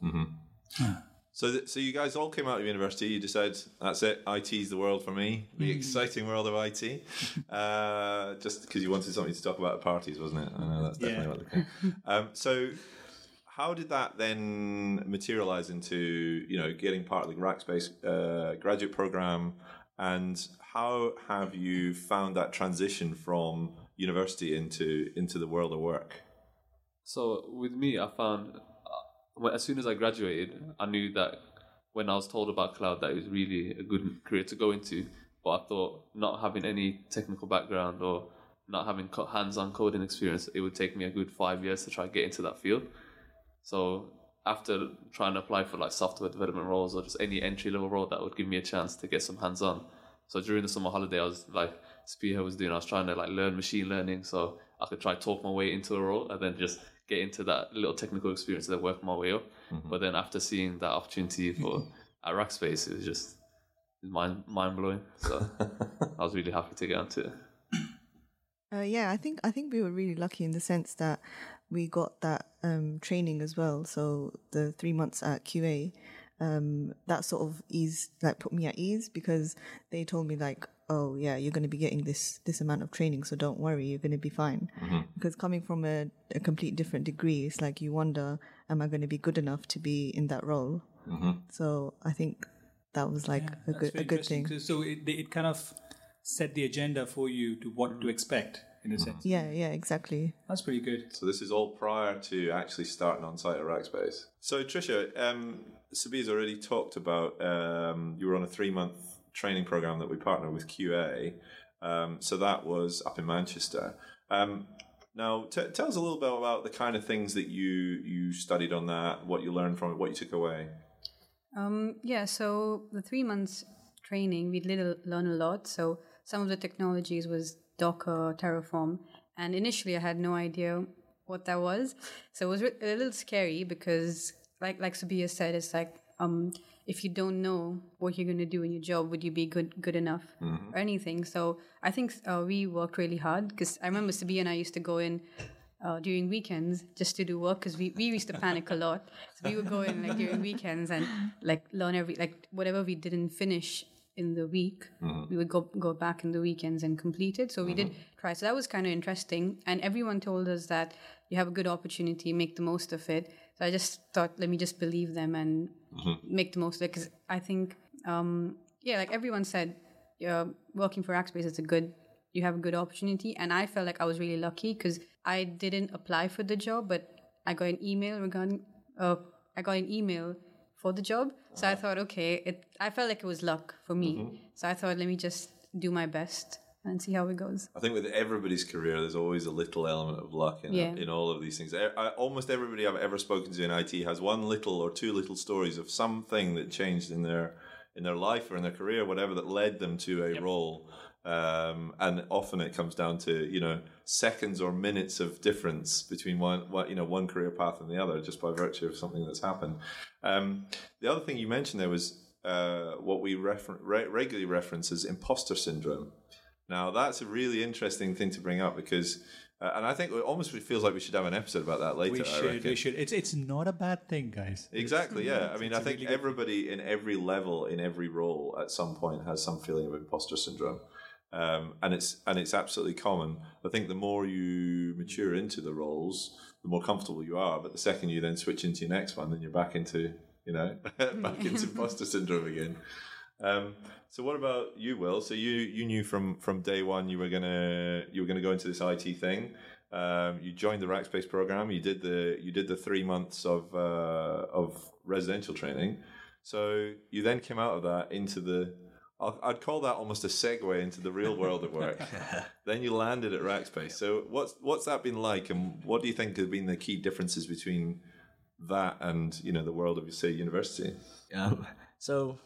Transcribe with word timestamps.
So, 1.32 1.52
th- 1.52 1.70
so 1.70 1.80
you 1.80 1.94
guys 1.94 2.16
all 2.18 2.30
came 2.30 2.48
out 2.48 2.60
of 2.60 2.66
university. 2.66 3.08
You 3.08 3.20
decided 3.20 3.58
that's 3.80 4.04
it. 4.04 4.22
IT 4.28 4.52
is 4.52 4.70
the 4.70 4.78
world 4.78 5.06
for 5.06 5.12
me. 5.12 5.48
The 5.58 5.72
exciting 5.72 6.28
world 6.28 6.48
of 6.48 6.56
IT. 6.66 7.04
Uh, 7.50 8.36
just 8.36 8.62
because 8.64 8.84
you 8.84 8.90
wanted 8.92 9.14
something 9.14 9.34
to 9.34 9.42
talk 9.42 9.58
about 9.58 9.76
at 9.76 9.82
parties, 9.82 10.20
wasn't 10.20 10.42
it? 10.46 10.50
I 10.56 10.64
know 10.68 10.84
that's 10.84 10.98
definitely 10.98 11.24
Yeah. 11.24 11.30
what 11.30 11.40
the 11.40 11.46
case. 11.46 11.94
Um, 12.06 12.30
so, 12.34 12.70
how 13.46 13.74
did 13.74 13.90
that 13.90 14.18
then 14.18 15.04
materialize 15.08 15.70
into 15.70 15.96
you 16.48 16.58
know 16.60 16.74
getting 16.74 17.04
part 17.04 17.26
of 17.26 17.30
the 17.34 17.42
Rackspace 17.42 17.90
uh, 18.06 18.56
graduate 18.56 18.92
program, 18.92 19.54
and 19.98 20.36
how 20.74 21.14
have 21.28 21.56
you 21.56 21.94
found 21.94 22.36
that 22.36 22.52
transition 22.54 23.14
from 23.16 23.72
university 24.00 24.56
into 24.56 25.10
into 25.16 25.38
the 25.38 25.48
world 25.48 25.74
of 25.74 25.80
work? 25.80 26.22
So 27.04 27.46
with 27.50 27.72
me, 27.72 28.00
I 28.00 28.10
found 28.16 28.56
uh, 28.56 29.48
as 29.48 29.64
soon 29.64 29.78
as 29.78 29.86
I 29.86 29.94
graduated, 29.94 30.50
I 30.80 30.86
knew 30.86 31.12
that 31.14 31.36
when 31.94 32.10
I 32.10 32.16
was 32.16 32.28
told 32.28 32.50
about 32.50 32.76
cloud, 32.76 33.02
that 33.02 33.12
it 33.12 33.16
was 33.16 33.28
really 33.28 33.72
a 33.72 33.84
good 33.84 34.24
career 34.24 34.44
to 34.46 34.56
go 34.56 34.72
into. 34.72 35.06
But 35.44 35.52
I 35.52 35.68
thought 35.68 36.06
not 36.16 36.42
having 36.42 36.66
any 36.66 37.02
technical 37.10 37.48
background 37.48 38.02
or 38.02 38.28
not 38.68 38.86
having 38.86 39.10
hands-on 39.34 39.72
coding 39.72 40.04
experience, 40.04 40.48
it 40.54 40.62
would 40.62 40.76
take 40.76 40.96
me 40.96 41.06
a 41.06 41.10
good 41.10 41.32
five 41.32 41.64
years 41.64 41.84
to 41.86 41.90
try 41.90 42.08
get 42.08 42.26
into 42.26 42.42
that 42.44 42.60
field. 42.60 42.84
So 43.64 44.12
after 44.46 44.90
trying 45.12 45.34
to 45.34 45.40
apply 45.40 45.64
for 45.64 45.78
like 45.78 45.92
software 45.92 46.30
development 46.30 46.68
roles 46.68 46.96
or 46.96 47.02
just 47.02 47.18
any 47.20 47.42
entry 47.42 47.72
level 47.72 47.90
role 47.90 48.08
that 48.08 48.22
would 48.22 48.36
give 48.36 48.48
me 48.48 48.58
a 48.58 48.62
chance 48.62 48.96
to 48.98 49.08
get 49.08 49.24
some 49.24 49.38
hands 49.38 49.62
on. 49.62 49.86
So 50.28 50.42
during 50.42 50.62
the 50.62 50.70
summer 50.70 50.92
holiday, 50.92 51.20
I 51.20 51.26
was 51.26 51.46
like 51.52 51.74
Spearhead 52.10 52.44
was 52.44 52.56
doing. 52.56 52.72
I 52.72 52.76
was 52.76 52.88
trying 52.88 53.06
to 53.06 53.14
like 53.14 53.30
learn 53.30 53.56
machine 53.56 53.88
learning 53.88 54.24
so 54.24 54.58
I 54.82 54.88
could 54.88 55.00
try 55.00 55.14
talk 55.14 55.44
my 55.44 55.52
way 55.52 55.72
into 55.72 55.94
a 55.96 56.02
role 56.02 56.28
and 56.32 56.42
then 56.42 56.58
just 56.58 56.80
get 57.08 57.20
into 57.20 57.44
that 57.44 57.72
little 57.72 57.94
technical 57.94 58.32
experience 58.32 58.68
and 58.68 58.78
then 58.78 58.84
work 58.84 59.04
my 59.04 59.14
way 59.14 59.32
up. 59.32 59.44
But 59.86 60.02
then 60.02 60.16
after 60.16 60.40
seeing 60.40 60.80
that 60.80 60.90
opportunity 60.90 61.54
for 61.54 61.86
at 62.26 62.34
Rackspace, 62.34 62.90
it 62.90 62.96
was 62.96 63.06
just 63.06 63.36
mind 64.02 64.44
mind 64.48 64.76
blowing. 64.76 65.02
So 65.18 65.48
I 66.18 66.24
was 66.24 66.34
really 66.34 66.52
happy 66.52 66.74
to 66.78 66.88
get 66.88 66.98
onto 66.98 67.22
it. 67.22 67.34
Uh, 68.74 68.82
yeah, 68.82 69.12
I 69.12 69.18
think 69.18 69.40
I 69.44 69.52
think 69.52 69.72
we 69.72 69.84
were 69.84 69.92
really 69.92 70.16
lucky 70.16 70.44
in 70.44 70.52
the 70.52 70.60
sense 70.60 70.96
that 70.96 71.20
we 71.70 71.86
got 71.86 72.22
that 72.22 72.48
um, 72.64 72.98
training 73.02 73.40
as 73.44 73.56
well. 73.56 73.86
So 73.86 74.34
the 74.50 74.72
three 74.72 74.94
months 74.94 75.22
at 75.22 75.46
QA, 75.46 75.94
um, 76.40 76.94
that 77.08 77.26
sort 77.26 77.44
of 77.44 77.62
ease, 77.70 78.10
like 78.22 78.40
put 78.40 78.54
me 78.54 78.66
at 78.68 78.78
ease 78.78 79.10
because 79.10 79.56
they 79.92 80.04
told 80.04 80.28
me 80.28 80.36
like, 80.36 80.68
oh 80.90 81.16
yeah, 81.16 81.36
you're 81.36 81.52
going 81.52 81.64
to 81.64 81.70
be 81.70 81.78
getting 81.78 82.04
this 82.04 82.40
this 82.46 82.62
amount 82.62 82.82
of 82.82 82.92
training, 82.92 83.24
so 83.24 83.36
don't 83.36 83.60
worry, 83.60 83.86
you're 83.86 84.00
going 84.00 84.12
to 84.12 84.18
be 84.18 84.30
fine. 84.30 84.70
Because 85.16 85.36
coming 85.36 85.62
from 85.62 85.86
a, 85.86 86.10
a 86.34 86.40
complete 86.40 86.76
different 86.76 87.06
degree, 87.06 87.46
it's 87.46 87.62
like 87.62 87.82
you 87.82 87.94
wonder, 87.94 88.40
am 88.70 88.82
I 88.82 88.88
going 88.88 89.02
to 89.02 89.08
be 89.08 89.18
good 89.18 89.38
enough 89.38 89.68
to 89.68 89.80
be 89.80 90.10
in 90.10 90.28
that 90.28 90.44
role? 90.44 90.82
So 91.50 91.94
I 92.04 92.12
think 92.12 92.48
that 92.94 93.10
was 93.12 93.28
like 93.28 93.50
a 93.68 93.74
good 93.74 93.96
a 93.96 94.04
good 94.04 94.26
thing. 94.26 94.48
So 94.48 94.58
so 94.58 94.82
it, 94.82 95.00
it 95.08 95.32
kind 95.32 95.48
of 95.48 95.74
set 96.22 96.54
the 96.54 96.66
agenda 96.66 97.06
for 97.06 97.30
you 97.30 97.56
to 97.62 97.70
what 97.72 98.02
to 98.02 98.08
expect 98.08 98.62
in 98.84 98.92
a 98.92 99.00
sense. 99.00 99.26
Yeah, 99.26 99.50
yeah, 99.52 99.70
exactly. 99.70 100.34
That's 100.48 100.62
pretty 100.62 100.82
good. 100.82 101.16
So 101.16 101.26
this 101.26 101.42
is 101.42 101.52
all 101.52 101.72
prior 101.72 102.20
to 102.20 102.52
actually 102.52 102.86
starting 102.86 103.26
on 103.26 103.38
site 103.38 103.58
at 103.58 103.64
Rackspace. 103.64 104.26
So 104.40 104.64
Trisha, 104.64 105.18
um, 105.20 105.60
Sabi's 105.94 106.30
already 106.30 106.60
talked 106.60 106.96
about 106.96 107.42
um, 107.44 108.16
you 108.18 108.28
were 108.28 108.36
on 108.36 108.44
a 108.44 108.48
three 108.48 108.72
month 108.72 108.98
training 109.34 109.66
program 109.66 110.00
that 110.00 110.10
we 110.10 110.18
partnered 110.18 110.54
with 110.54 110.68
QA. 110.68 111.34
Um, 111.82 112.18
so 112.20 112.38
that 112.38 112.66
was 112.66 113.02
up 113.06 113.20
in 113.20 113.26
Manchester. 113.26 113.96
Um, 114.30 114.68
now, 115.16 115.46
t- 115.50 115.70
tell 115.74 115.88
us 115.88 115.96
a 115.96 116.00
little 116.00 116.20
bit 116.20 116.32
about 116.32 116.64
the 116.64 116.70
kind 116.70 116.96
of 116.96 117.06
things 117.06 117.34
that 117.34 117.48
you 117.48 117.72
you 118.06 118.34
studied 118.34 118.74
on 118.74 118.86
that, 118.88 119.26
what 119.26 119.42
you 119.44 119.52
learned 119.52 119.80
from 119.80 119.92
it, 119.92 119.98
what 119.98 120.10
you 120.10 120.16
took 120.16 120.34
away. 120.34 120.68
Um, 121.58 121.96
yeah, 122.04 122.26
so 122.26 122.84
the 122.92 123.02
three 123.02 123.24
months 123.24 123.64
training, 124.04 124.52
we 124.52 124.60
did 124.60 124.98
learn 125.06 125.28
a 125.28 125.36
lot. 125.36 125.68
So 125.68 126.00
some 126.26 126.42
of 126.42 126.50
the 126.50 126.58
technologies 126.58 127.28
was 127.28 127.58
Docker, 127.78 128.36
Terraform, 128.38 129.00
and 129.38 129.56
initially 129.56 129.96
I 129.98 130.00
had 130.00 130.20
no 130.20 130.36
idea 130.36 130.84
what 131.26 131.46
that 131.46 131.60
was. 131.60 131.96
So 132.34 132.48
it 132.48 132.50
was 132.50 132.62
a 132.62 132.96
little 132.96 133.12
scary 133.12 133.64
because, 133.64 134.34
like 134.62 134.80
like 134.80 134.94
Sabia 134.94 135.30
said, 135.30 135.56
it's 135.56 135.74
like 135.74 135.96
um, 136.20 136.52
if 136.88 137.04
you 137.04 137.10
don't 137.10 137.42
know 137.42 137.80
what 138.00 138.18
you're 138.18 138.26
going 138.26 138.40
to 138.40 138.46
do 138.46 138.64
in 138.64 138.72
your 138.74 138.82
job, 138.82 139.10
would 139.10 139.24
you 139.24 139.32
be 139.32 139.46
good 139.46 139.80
good 139.82 139.96
enough 139.96 140.24
or 140.74 140.78
anything? 140.80 141.24
So 141.26 141.58
I 141.84 141.92
think 141.92 142.14
uh, 142.28 142.44
we 142.46 142.68
worked 142.68 142.98
really 142.98 143.18
hard 143.18 143.48
because 143.50 143.80
I 143.82 143.88
remember 143.88 144.12
Sabia 144.12 144.40
and 144.42 144.50
I 144.50 144.54
used 144.54 144.74
to 144.74 144.80
go 144.80 144.98
in 144.98 145.22
uh, 145.86 146.00
during 146.00 146.28
weekends 146.30 146.84
just 146.96 147.16
to 147.16 147.24
do 147.24 147.40
work 147.40 147.62
because 147.62 147.78
we, 147.78 147.94
we 147.96 148.04
used 148.06 148.28
to 148.28 148.34
panic 148.34 148.70
a 148.72 148.76
lot. 148.76 149.08
So 149.36 149.50
we 149.50 149.56
would 149.56 149.70
go 149.70 149.82
in 149.82 150.04
like 150.06 150.18
during 150.18 150.42
weekends 150.42 150.92
and 150.92 151.08
like 151.42 151.64
learn 151.72 151.96
every 151.96 152.16
like 152.16 152.48
whatever 152.52 152.84
we 152.84 152.96
didn't 152.96 153.30
finish 153.30 153.86
in 154.18 154.34
the 154.34 154.48
week, 154.48 154.84
we 155.30 155.38
would 155.38 155.48
go 155.48 155.62
go 155.80 155.94
back 155.94 156.26
in 156.26 156.32
the 156.34 156.42
weekends 156.42 156.84
and 156.84 157.00
complete 157.00 157.40
it. 157.40 157.52
So 157.54 157.64
we 157.64 157.74
did 157.74 157.96
try. 158.20 158.34
So 158.34 158.46
that 158.46 158.54
was 158.56 158.68
kind 158.68 158.86
of 158.86 158.92
interesting. 158.92 159.60
And 159.66 159.80
everyone 159.80 160.20
told 160.20 160.50
us 160.50 160.66
that 160.66 160.94
you 161.30 161.38
have 161.38 161.48
a 161.48 161.52
good 161.52 161.68
opportunity, 161.68 162.34
make 162.34 162.56
the 162.58 162.62
most 162.64 162.92
of 162.92 163.10
it. 163.10 163.32
So 163.60 163.66
I 163.66 163.72
just 163.72 164.00
thought, 164.14 164.32
let 164.40 164.50
me 164.50 164.58
just 164.58 164.80
believe 164.80 165.14
them 165.14 165.36
and 165.36 165.70
make 166.24 166.54
the 166.54 166.60
most 166.60 166.78
of 166.78 166.84
it 166.84 166.94
because 166.94 167.10
I 167.28 167.40
think, 167.40 167.76
um, 168.06 168.56
yeah, 168.82 168.98
like 168.98 169.12
everyone 169.12 169.44
said, 169.44 169.76
uh, 170.26 170.46
working 170.74 171.04
for 171.04 171.14
Rackspace 171.14 171.46
is 171.46 171.60
a 171.60 171.62
good 171.62 171.94
you 172.34 172.44
have 172.44 172.56
a 172.56 172.60
good 172.60 172.76
opportunity. 172.76 173.36
And 173.36 173.52
I 173.52 173.66
felt 173.66 173.86
like 173.86 174.02
I 174.02 174.06
was 174.06 174.20
really 174.20 174.38
lucky 174.38 174.74
because 174.74 175.00
I 175.26 175.44
didn't 175.44 175.92
apply 175.94 176.28
for 176.28 176.44
the 176.44 176.56
job, 176.56 176.88
but 176.88 177.10
I 177.46 177.54
got 177.54 177.66
an 177.66 177.80
email 177.84 178.20
regarding, 178.20 178.62
uh, 179.00 179.16
I 179.58 179.62
got 179.62 179.78
an 179.78 179.92
email 179.92 180.36
for 180.76 180.94
the 180.94 181.02
job. 181.02 181.32
So 181.56 181.68
I 181.68 181.76
thought, 181.76 181.98
okay, 181.98 182.36
it, 182.46 182.66
I 182.80 182.90
felt 182.90 183.10
like 183.10 183.20
it 183.20 183.26
was 183.26 183.42
luck 183.44 183.76
for 183.84 183.96
me. 183.96 184.42
So 184.54 184.68
I 184.68 184.74
thought, 184.74 184.98
let 184.98 185.08
me 185.08 185.16
just 185.16 185.50
do 185.78 185.92
my 185.92 186.06
best 186.06 186.60
and 186.86 187.02
see 187.02 187.14
how 187.14 187.28
it 187.28 187.36
goes. 187.36 187.70
I 187.76 187.80
think 187.80 187.94
with 187.94 188.06
everybody's 188.06 188.64
career, 188.64 189.00
there's 189.00 189.16
always 189.16 189.46
a 189.46 189.52
little 189.52 189.88
element 189.88 190.20
of 190.20 190.34
luck 190.34 190.64
in, 190.64 190.74
Yeah. 190.74 190.96
in 190.96 191.10
all 191.10 191.30
of 191.30 191.42
these 191.42 191.58
things. 191.58 191.74
I, 191.74 191.88
I, 191.98 192.10
almost 192.10 192.50
everybody 192.50 192.88
I've 192.88 192.96
ever 192.96 193.18
spoken 193.18 193.52
to 193.52 193.64
in 193.64 193.72
IT 193.72 193.92
has 194.06 194.22
one 194.22 194.44
little 194.44 194.80
or 194.82 194.90
two 194.92 195.14
little 195.14 195.36
stories 195.36 195.78
of 195.78 195.90
something 195.90 196.56
that 196.56 196.72
changed 196.72 197.12
in 197.12 197.24
their 197.24 197.56
in 197.96 198.04
their 198.04 198.16
life 198.16 198.50
or 198.50 198.56
in 198.56 198.64
their 198.64 198.72
career, 198.72 199.04
whatever 199.04 199.34
that 199.34 199.48
led 199.48 199.80
them 199.80 199.98
to 199.98 200.24
a 200.24 200.40
role. 200.42 200.90
Um, 201.26 201.94
and 202.00 202.24
often 202.30 202.62
it 202.62 202.74
comes 202.74 202.96
down 202.96 203.18
to 203.20 203.46
you 203.52 203.60
know 203.60 203.82
seconds 204.06 204.62
or 204.62 204.72
minutes 204.72 205.20
of 205.20 205.42
difference 205.42 206.02
between 206.04 206.40
one, 206.40 206.72
one 206.72 206.88
you 206.90 206.96
know 206.96 207.04
one 207.04 207.28
career 207.28 207.52
path 207.52 207.82
and 207.82 207.90
the 207.90 208.02
other, 208.02 208.22
just 208.22 208.40
by 208.40 208.52
virtue 208.52 208.88
of 208.88 208.96
something 208.96 209.26
that's 209.26 209.42
happened. 209.42 209.76
Um, 210.24 210.68
the 211.02 211.12
other 211.12 211.20
thing 211.20 211.38
you 211.38 211.48
mentioned 211.50 211.82
there 211.82 211.90
was 211.90 212.24
uh, 212.46 212.92
what 213.02 213.20
we 213.22 213.36
refer- 213.36 213.80
re- 213.82 214.06
regularly 214.08 214.46
reference 214.46 214.94
as 214.94 215.04
imposter 215.04 215.56
syndrome. 215.56 216.14
Now 216.70 216.92
that's 216.92 217.22
a 217.22 217.26
really 217.26 217.64
interesting 217.64 218.16
thing 218.16 218.30
to 218.32 218.42
bring 218.42 218.62
up 218.62 218.76
because, 218.76 219.24
uh, 219.60 219.72
and 219.76 219.86
I 219.86 219.94
think 219.94 220.12
it 220.12 220.22
almost 220.22 220.52
feels 220.52 220.84
like 220.84 220.94
we 220.94 221.00
should 221.00 221.16
have 221.16 221.26
an 221.26 221.34
episode 221.34 221.64
about 221.64 221.80
that 221.80 221.98
later. 221.98 222.14
We 222.14 222.24
should. 222.24 222.64
We 222.64 222.76
should. 222.76 222.96
It's 222.96 223.12
it's 223.12 223.34
not 223.34 223.68
a 223.68 223.74
bad 223.74 224.08
thing, 224.08 224.32
guys. 224.36 224.70
Exactly. 224.74 225.26
Yeah. 225.26 225.50
I 225.54 225.58
mean, 225.58 225.74
I 225.74 225.80
think 225.80 226.00
really 226.00 226.14
everybody 226.14 226.70
in 226.70 226.80
every 226.80 227.16
level, 227.16 227.66
in 227.66 227.80
every 227.80 228.08
role, 228.08 228.58
at 228.62 228.70
some 228.70 228.96
point 228.96 229.26
has 229.26 229.44
some 229.44 229.60
feeling 229.60 229.88
of 229.88 229.96
imposter 229.96 230.38
syndrome, 230.38 230.80
um, 231.34 231.74
and 231.82 231.94
it's 231.94 232.18
and 232.28 232.38
it's 232.38 232.54
absolutely 232.54 232.94
common. 232.94 233.38
I 233.66 233.70
think 233.70 233.88
the 233.88 233.96
more 233.96 234.26
you 234.26 234.94
mature 234.96 235.34
into 235.34 235.62
the 235.62 235.74
roles, 235.74 236.38
the 236.64 236.70
more 236.70 236.82
comfortable 236.82 237.24
you 237.24 237.38
are. 237.38 237.60
But 237.60 237.72
the 237.72 237.78
second 237.80 238.10
you 238.10 238.22
then 238.22 238.38
switch 238.38 238.64
into 238.64 238.82
your 238.82 238.90
next 238.90 239.18
one, 239.18 239.32
then 239.32 239.42
you're 239.42 239.52
back 239.52 239.76
into 239.76 240.14
you 240.46 240.54
know 240.54 240.78
back 240.98 241.44
into 241.44 241.64
imposter 241.70 242.06
syndrome 242.06 242.48
again. 242.48 242.78
Um, 243.42 243.76
so 244.10 244.24
what 244.24 244.36
about 244.36 244.78
you, 244.78 244.98
Will? 244.98 245.22
So 245.22 245.34
you 245.34 245.52
you 245.52 245.86
knew 245.86 246.04
from 246.04 246.40
from 246.40 246.62
day 246.62 246.82
one 246.84 247.10
you 247.10 247.18
were 247.20 247.30
gonna 247.30 248.04
you 248.12 248.22
were 248.22 248.28
gonna 248.28 248.42
go 248.42 248.52
into 248.52 248.68
this 248.68 248.82
IT 248.82 249.20
thing. 249.20 249.54
Um, 249.92 250.40
you 250.42 250.52
joined 250.52 250.82
the 250.82 250.88
Rackspace 250.88 251.28
program. 251.28 251.72
You 251.72 251.82
did 251.82 252.02
the 252.02 252.38
you 252.42 252.52
did 252.52 252.68
the 252.68 252.76
three 252.76 253.04
months 253.04 253.46
of 253.46 253.74
uh, 253.74 254.46
of 254.52 254.84
residential 255.06 255.54
training. 255.54 255.98
So 256.44 256.94
you 257.12 257.22
then 257.24 257.40
came 257.40 257.60
out 257.60 257.76
of 257.78 257.84
that 257.84 258.12
into 258.12 258.40
the. 258.40 258.76
I'll- 259.22 259.40
I'd 259.44 259.60
call 259.60 259.82
that 259.82 259.96
almost 259.96 260.24
a 260.24 260.28
segue 260.28 260.82
into 260.82 261.02
the 261.02 261.12
real 261.12 261.36
world 261.36 261.66
of 261.66 261.74
work. 261.74 262.00
then 262.66 262.82
you 262.82 262.96
landed 262.96 263.34
at 263.34 263.42
Rackspace. 263.42 263.92
So 263.92 264.24
what's 264.30 264.56
what's 264.62 264.86
that 264.86 265.04
been 265.04 265.22
like, 265.22 265.50
and 265.50 265.84
what 265.84 266.02
do 266.02 266.08
you 266.08 266.14
think 266.14 266.38
have 266.38 266.50
been 266.50 266.66
the 266.68 266.78
key 266.78 266.98
differences 266.98 267.46
between 267.46 268.00
that 268.70 268.98
and 269.02 269.40
you 269.44 269.52
know 269.52 269.64
the 269.64 269.74
world 269.74 269.98
of 269.98 270.14
say 270.14 270.30
university? 270.32 270.96
Um, 271.36 271.68
so 271.98 272.40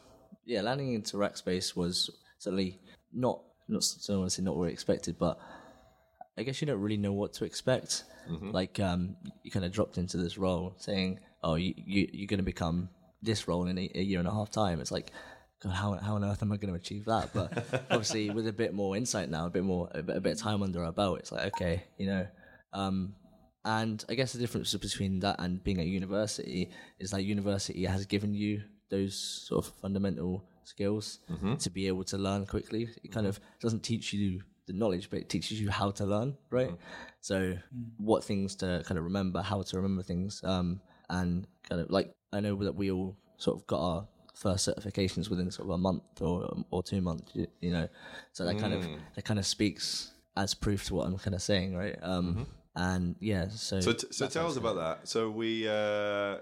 yeah, 0.46 0.62
landing 0.62 0.94
into 0.94 1.18
Rackspace 1.18 1.76
was 1.76 2.10
certainly 2.38 2.80
not 3.14 3.42
not 3.68 3.84
so 3.84 4.16
I 4.16 4.18
want 4.18 4.30
to 4.30 4.36
say 4.36 4.44
not 4.44 4.56
what 4.56 4.66
we 4.68 4.72
expected, 4.72 5.18
but 5.18 5.40
I 6.38 6.44
guess 6.44 6.62
you 6.62 6.68
don't 6.68 6.82
really 6.82 6.98
know 6.98 7.14
what 7.14 7.34
to 7.34 7.46
expect. 7.46 8.04
Like 8.52 8.80
um, 8.80 9.16
you 9.44 9.52
kind 9.52 9.66
of 9.66 9.72
dropped 9.72 9.98
into 9.98 10.18
this 10.18 10.38
role, 10.38 10.76
saying, 10.78 11.20
"Oh, 11.44 11.56
you, 11.56 11.74
you 11.78 12.08
you're 12.12 12.28
going 12.28 12.40
to 12.40 12.44
become 12.44 12.90
this 13.22 13.48
role 13.48 13.68
in 13.68 13.78
a, 13.78 13.90
a 13.96 14.02
year 14.02 14.20
and 14.20 14.28
a 14.28 14.32
half 14.32 14.50
time." 14.50 14.80
It's 14.80 14.92
like, 14.92 15.12
God, 15.62 15.72
how 15.72 15.94
how 15.94 16.16
on 16.16 16.24
earth 16.24 16.42
am 16.42 16.52
I 16.52 16.58
going 16.58 16.74
to 16.74 16.80
achieve 16.80 17.06
that? 17.06 17.34
But 17.34 17.86
obviously, 17.92 18.30
with 18.30 18.48
a 18.48 18.54
bit 18.54 18.74
more 18.74 18.96
insight 18.96 19.30
now, 19.30 19.46
a 19.46 19.50
bit 19.50 19.64
more 19.64 19.90
a 19.94 20.02
bit, 20.04 20.18
a 20.18 20.22
bit 20.22 20.34
of 20.34 20.40
time 20.40 20.64
under 20.64 20.84
our 20.84 20.92
belt, 20.92 21.20
it's 21.20 21.32
like 21.32 21.54
okay, 21.56 21.84
you 21.98 22.08
know. 22.08 22.28
Um, 22.74 23.16
and 23.66 24.04
I 24.10 24.16
guess 24.16 24.34
the 24.34 24.40
difference 24.40 24.74
between 24.74 25.20
that 25.20 25.38
and 25.40 25.64
being 25.64 25.80
at 25.80 25.86
university 25.86 26.72
is 27.00 27.12
that 27.12 27.24
university 27.24 27.86
has 27.86 28.06
given 28.06 28.34
you 28.34 28.62
those 28.90 29.16
sort 29.16 29.66
of 29.66 29.74
fundamental 29.74 30.44
skills 30.64 31.20
mm-hmm. 31.32 31.56
to 31.56 31.70
be 31.70 31.88
able 31.88 32.04
to 32.06 32.18
learn 32.18 32.46
quickly. 32.46 32.90
It 33.04 33.12
kind 33.12 33.26
mm-hmm. 33.26 33.30
of 33.30 33.40
doesn't 33.60 33.84
teach 33.84 34.14
you 34.14 34.42
the 34.66 34.74
knowledge, 34.74 35.10
but 35.10 35.20
it 35.20 35.30
teaches 35.30 35.60
you 35.60 35.70
how 35.70 35.92
to 35.92 36.06
learn, 36.06 36.38
right? 36.50 36.70
Mm-hmm. 36.70 36.76
So, 37.22 37.40
mm. 37.40 37.60
what 37.98 38.24
things 38.24 38.56
to 38.58 38.84
kind 38.86 38.98
of 38.98 39.04
remember, 39.04 39.42
how 39.42 39.62
to 39.62 39.76
remember 39.76 40.04
things, 40.04 40.42
um, 40.44 40.80
and 41.10 41.48
kind 41.68 41.82
of 41.82 41.90
like 41.90 42.12
I 42.32 42.40
know 42.40 42.56
that 42.64 42.76
we 42.76 42.92
all 42.92 43.18
sort 43.38 43.58
of 43.58 43.68
got 43.68 43.80
our 43.80 44.08
first 44.34 44.68
certifications 44.68 45.30
within 45.30 45.52
sort 45.52 45.68
of 45.68 45.76
a 45.76 45.78
month 45.78 46.04
or 46.22 46.46
um, 46.46 46.66
or 46.72 46.82
two 46.82 47.02
months, 47.02 47.32
you, 47.34 47.48
you 47.62 47.72
know. 47.72 47.88
So 48.32 48.46
that 48.46 48.58
kind 48.58 48.74
of 48.74 48.84
mm. 48.84 49.00
that 49.16 49.26
kind 49.26 49.40
of 49.40 49.46
speaks 49.46 50.12
as 50.36 50.54
proof 50.54 50.86
to 50.86 50.96
what 50.96 51.08
I'm 51.08 51.18
kind 51.18 51.36
of 51.36 51.42
saying, 51.42 51.76
right? 51.76 51.98
Um, 52.02 52.48
And 52.76 53.16
yeah, 53.20 53.50
so 53.50 53.80
So, 53.82 53.94
t- 53.94 54.08
so 54.12 54.28
tell 54.28 54.48
us 54.48 54.58
about 54.58 54.76
that. 54.78 55.08
So 55.08 55.30
we, 55.30 55.68
uh, 55.68 56.38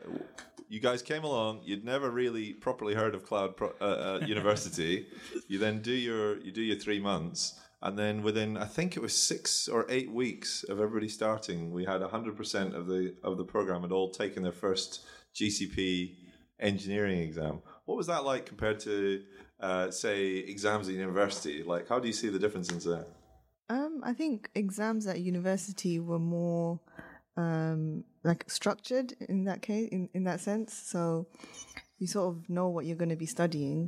you 0.70 0.80
guys 0.80 1.02
came 1.02 1.24
along. 1.26 1.62
You'd 1.66 1.84
never 1.84 2.10
really 2.10 2.54
properly 2.54 2.94
heard 2.94 3.14
of 3.14 3.26
Cloud 3.26 3.58
Pro- 3.58 3.74
uh, 3.82 4.20
uh, 4.22 4.26
University. 4.26 5.08
you 5.48 5.60
then 5.60 5.82
do 5.82 5.92
your 5.92 6.40
you 6.40 6.52
do 6.52 6.62
your 6.62 6.78
three 6.78 7.00
months, 7.00 7.60
and 7.82 8.00
then 8.00 8.24
within 8.24 8.56
I 8.56 8.66
think 8.66 8.96
it 8.96 9.02
was 9.02 9.14
six 9.16 9.68
or 9.68 9.86
eight 9.90 10.10
weeks 10.10 10.64
of 10.64 10.80
everybody 10.80 11.10
starting, 11.10 11.72
we 11.72 11.84
had 11.84 12.02
hundred 12.02 12.38
percent 12.38 12.74
of 12.76 12.88
the 12.88 13.16
of 13.24 13.38
the 13.38 13.44
program 13.44 13.82
had 13.82 13.92
all 13.92 14.10
taken 14.12 14.44
their 14.44 14.54
first 14.54 15.06
GCP 15.36 16.16
engineering 16.62 17.20
exam. 17.20 17.62
What 17.86 17.98
was 17.98 18.08
that 18.08 18.24
like 18.24 18.46
compared 18.46 18.80
to, 18.82 19.24
uh, 19.60 19.92
say, 19.92 20.38
exams 20.38 20.88
at 20.88 20.94
university? 20.94 21.64
Like, 21.64 21.90
how 21.90 22.00
do 22.00 22.08
you 22.08 22.14
see 22.14 22.30
the 22.30 22.40
differences 22.40 22.86
in 22.86 22.92
that? 22.92 23.08
Um, 23.72 24.02
I 24.04 24.12
think 24.12 24.50
exams 24.54 25.08
at 25.08 25.22
university 25.22 25.98
were 26.00 26.20
more 26.20 26.82
um, 27.38 28.04
like 28.24 28.50
structured 28.50 29.14
in 29.30 29.46
that 29.46 29.62
case, 29.62 29.88
in, 29.94 30.10
in 30.14 30.26
that 30.26 30.42
sense. 30.42 30.74
So 30.74 31.28
you 31.98 32.08
sort 32.08 32.36
of 32.36 32.50
know 32.50 32.68
what 32.68 32.86
you're 32.86 32.98
going 32.98 33.10
to 33.10 33.16
be 33.16 33.26
studying. 33.26 33.88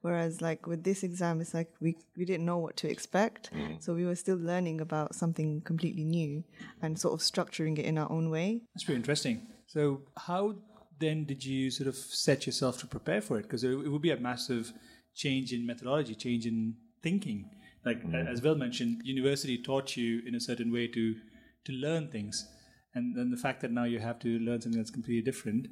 Whereas, 0.00 0.40
like 0.40 0.66
with 0.66 0.82
this 0.82 1.04
exam, 1.04 1.40
it's 1.40 1.54
like 1.54 1.70
we, 1.80 1.96
we 2.16 2.24
didn't 2.24 2.44
know 2.44 2.58
what 2.58 2.76
to 2.78 2.90
expect. 2.90 3.50
So 3.78 3.94
we 3.94 4.04
were 4.04 4.16
still 4.16 4.38
learning 4.38 4.80
about 4.80 5.14
something 5.14 5.60
completely 5.60 6.04
new 6.04 6.42
and 6.82 6.98
sort 6.98 7.14
of 7.14 7.20
structuring 7.20 7.78
it 7.78 7.84
in 7.84 7.98
our 7.98 8.10
own 8.10 8.30
way. 8.30 8.62
That's 8.74 8.82
pretty 8.82 8.96
interesting. 8.96 9.46
So, 9.68 10.00
how 10.16 10.56
then 10.98 11.24
did 11.24 11.44
you 11.44 11.70
sort 11.70 11.88
of 11.88 11.94
set 11.94 12.46
yourself 12.46 12.78
to 12.80 12.86
prepare 12.88 13.20
for 13.20 13.38
it? 13.38 13.42
Because 13.42 13.62
it, 13.62 13.70
it 13.70 13.88
would 13.88 14.02
be 14.02 14.10
a 14.10 14.18
massive 14.18 14.72
change 15.14 15.52
in 15.52 15.64
methodology, 15.64 16.16
change 16.16 16.46
in 16.46 16.74
thinking. 17.00 17.48
Like 17.84 18.02
as 18.14 18.42
Will 18.42 18.56
mentioned, 18.56 19.02
university 19.04 19.56
taught 19.56 19.96
you 19.96 20.22
in 20.26 20.34
a 20.34 20.40
certain 20.40 20.72
way 20.72 20.86
to 20.88 21.14
to 21.64 21.72
learn 21.72 22.08
things, 22.08 22.48
and 22.94 23.16
then 23.16 23.30
the 23.30 23.36
fact 23.36 23.60
that 23.62 23.70
now 23.70 23.84
you 23.84 23.98
have 24.00 24.18
to 24.20 24.38
learn 24.38 24.60
something 24.60 24.80
that's 24.80 24.90
completely 24.90 25.22
different. 25.22 25.68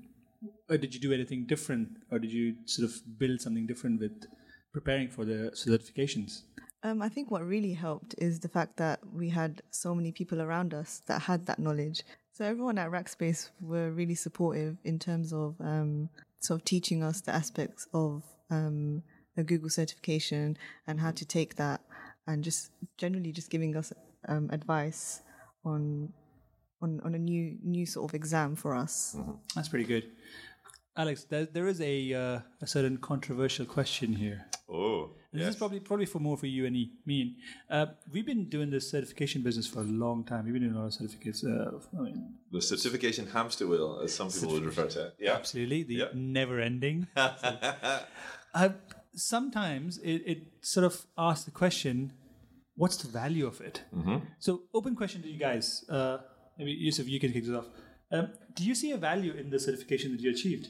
Or 0.70 0.78
did 0.78 0.94
you 0.94 1.00
do 1.00 1.12
anything 1.12 1.46
different, 1.46 1.88
or 2.12 2.18
did 2.18 2.32
you 2.32 2.56
sort 2.64 2.88
of 2.88 3.18
build 3.18 3.40
something 3.40 3.66
different 3.66 4.00
with 4.00 4.26
preparing 4.72 5.08
for 5.08 5.24
the 5.24 5.50
certifications? 5.54 6.42
Um, 6.84 7.02
I 7.02 7.08
think 7.08 7.30
what 7.30 7.44
really 7.44 7.72
helped 7.72 8.14
is 8.18 8.38
the 8.38 8.48
fact 8.48 8.76
that 8.76 9.00
we 9.12 9.30
had 9.30 9.62
so 9.70 9.94
many 9.94 10.12
people 10.12 10.40
around 10.40 10.72
us 10.74 11.02
that 11.06 11.22
had 11.22 11.46
that 11.46 11.58
knowledge. 11.58 12.04
So 12.32 12.44
everyone 12.44 12.78
at 12.78 12.90
Rackspace 12.90 13.50
were 13.60 13.90
really 13.90 14.14
supportive 14.14 14.76
in 14.84 15.00
terms 15.00 15.32
of 15.32 15.56
um, 15.60 16.08
sort 16.38 16.60
of 16.60 16.64
teaching 16.64 17.02
us 17.02 17.20
the 17.20 17.34
aspects 17.34 17.88
of 17.92 18.22
um, 18.48 19.02
a 19.36 19.42
Google 19.42 19.70
certification 19.70 20.56
and 20.86 21.00
how 21.00 21.10
to 21.10 21.26
take 21.26 21.56
that, 21.56 21.80
and 22.28 22.44
just 22.44 22.70
generally 22.96 23.32
just 23.32 23.50
giving 23.50 23.74
us 23.76 23.92
um, 24.28 24.48
advice 24.52 25.22
on 25.64 26.12
on 26.80 27.00
on 27.04 27.14
a 27.14 27.18
new 27.18 27.58
new 27.64 27.86
sort 27.86 28.10
of 28.10 28.14
exam 28.14 28.54
for 28.54 28.76
us. 28.76 29.16
That's 29.56 29.68
pretty 29.68 29.86
good. 29.86 30.04
Alex, 30.96 31.24
there, 31.30 31.46
there 31.46 31.68
is 31.68 31.80
a 31.80 32.12
uh, 32.14 32.38
a 32.60 32.66
certain 32.66 32.96
controversial 32.98 33.64
question 33.66 34.12
here. 34.12 34.46
Oh, 34.68 35.04
And 35.32 35.40
yes. 35.40 35.46
This 35.46 35.54
is 35.54 35.58
probably 35.58 35.80
probably 35.80 36.06
for 36.06 36.18
more 36.20 36.36
for 36.36 36.46
you 36.46 36.66
and 36.66 36.76
e- 36.76 36.92
me. 37.06 37.36
Uh, 37.70 37.86
we've 38.12 38.26
been 38.26 38.48
doing 38.50 38.68
this 38.70 38.90
certification 38.90 39.42
business 39.42 39.66
for 39.66 39.80
a 39.80 39.88
long 40.04 40.24
time. 40.24 40.44
We've 40.44 40.52
been 40.58 40.64
doing 40.64 40.74
a 40.74 40.80
lot 40.80 40.86
of 40.86 40.94
certificates. 40.94 41.44
Uh, 41.44 41.70
I 41.98 42.02
mean, 42.02 42.34
the 42.52 42.60
certification 42.60 43.26
hamster 43.28 43.66
wheel, 43.66 44.00
as 44.04 44.12
some 44.14 44.28
people 44.30 44.50
would 44.54 44.64
refer 44.72 44.86
to 44.96 45.06
it. 45.06 45.14
Yeah. 45.18 45.34
absolutely, 45.40 45.84
the 45.84 45.94
Yep. 46.02 46.14
never 46.14 46.60
ending. 46.60 47.06
uh, 47.16 48.68
sometimes 49.14 49.98
it, 49.98 50.22
it 50.26 50.38
sort 50.62 50.84
of 50.84 51.06
asks 51.16 51.44
the 51.44 51.50
question, 51.50 52.12
what's 52.78 52.96
the 52.96 53.08
value 53.08 53.46
of 53.46 53.60
it? 53.60 53.82
Mm-hmm. 53.94 54.18
So, 54.38 54.62
open 54.72 54.96
question 54.96 55.20
to 55.22 55.28
you 55.28 55.38
guys. 55.38 55.84
Uh, 55.88 56.18
maybe 56.56 56.72
Yusuf, 56.72 57.06
you 57.06 57.20
can 57.20 57.32
kick 57.32 57.44
this 57.44 57.54
off. 57.54 57.66
Um, 58.10 58.30
do 58.54 58.64
you 58.64 58.74
see 58.74 58.92
a 58.92 58.96
value 58.96 59.34
in 59.34 59.50
the 59.50 59.58
certification 59.58 60.12
that 60.12 60.20
you 60.20 60.30
achieved? 60.30 60.68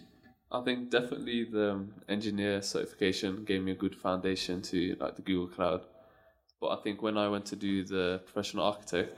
I 0.51 0.63
think 0.63 0.91
definitely 0.91 1.45
the 1.45 1.73
um, 1.73 1.95
engineer 2.09 2.63
certification 2.63 3.45
gave 3.45 3.63
me 3.63 3.73
a 3.73 3.77
good 3.77 3.95
foundation 3.95 4.63
to 4.63 4.97
like 4.99 5.15
the 5.17 5.23
Google 5.23 5.49
Cloud. 5.49 5.83
But 6.61 6.69
I 6.69 6.83
think 6.83 7.03
when 7.03 7.19
I 7.19 7.29
went 7.29 7.45
to 7.47 7.57
do 7.57 7.85
the 7.85 8.23
professional 8.25 8.65
architect, 8.65 9.17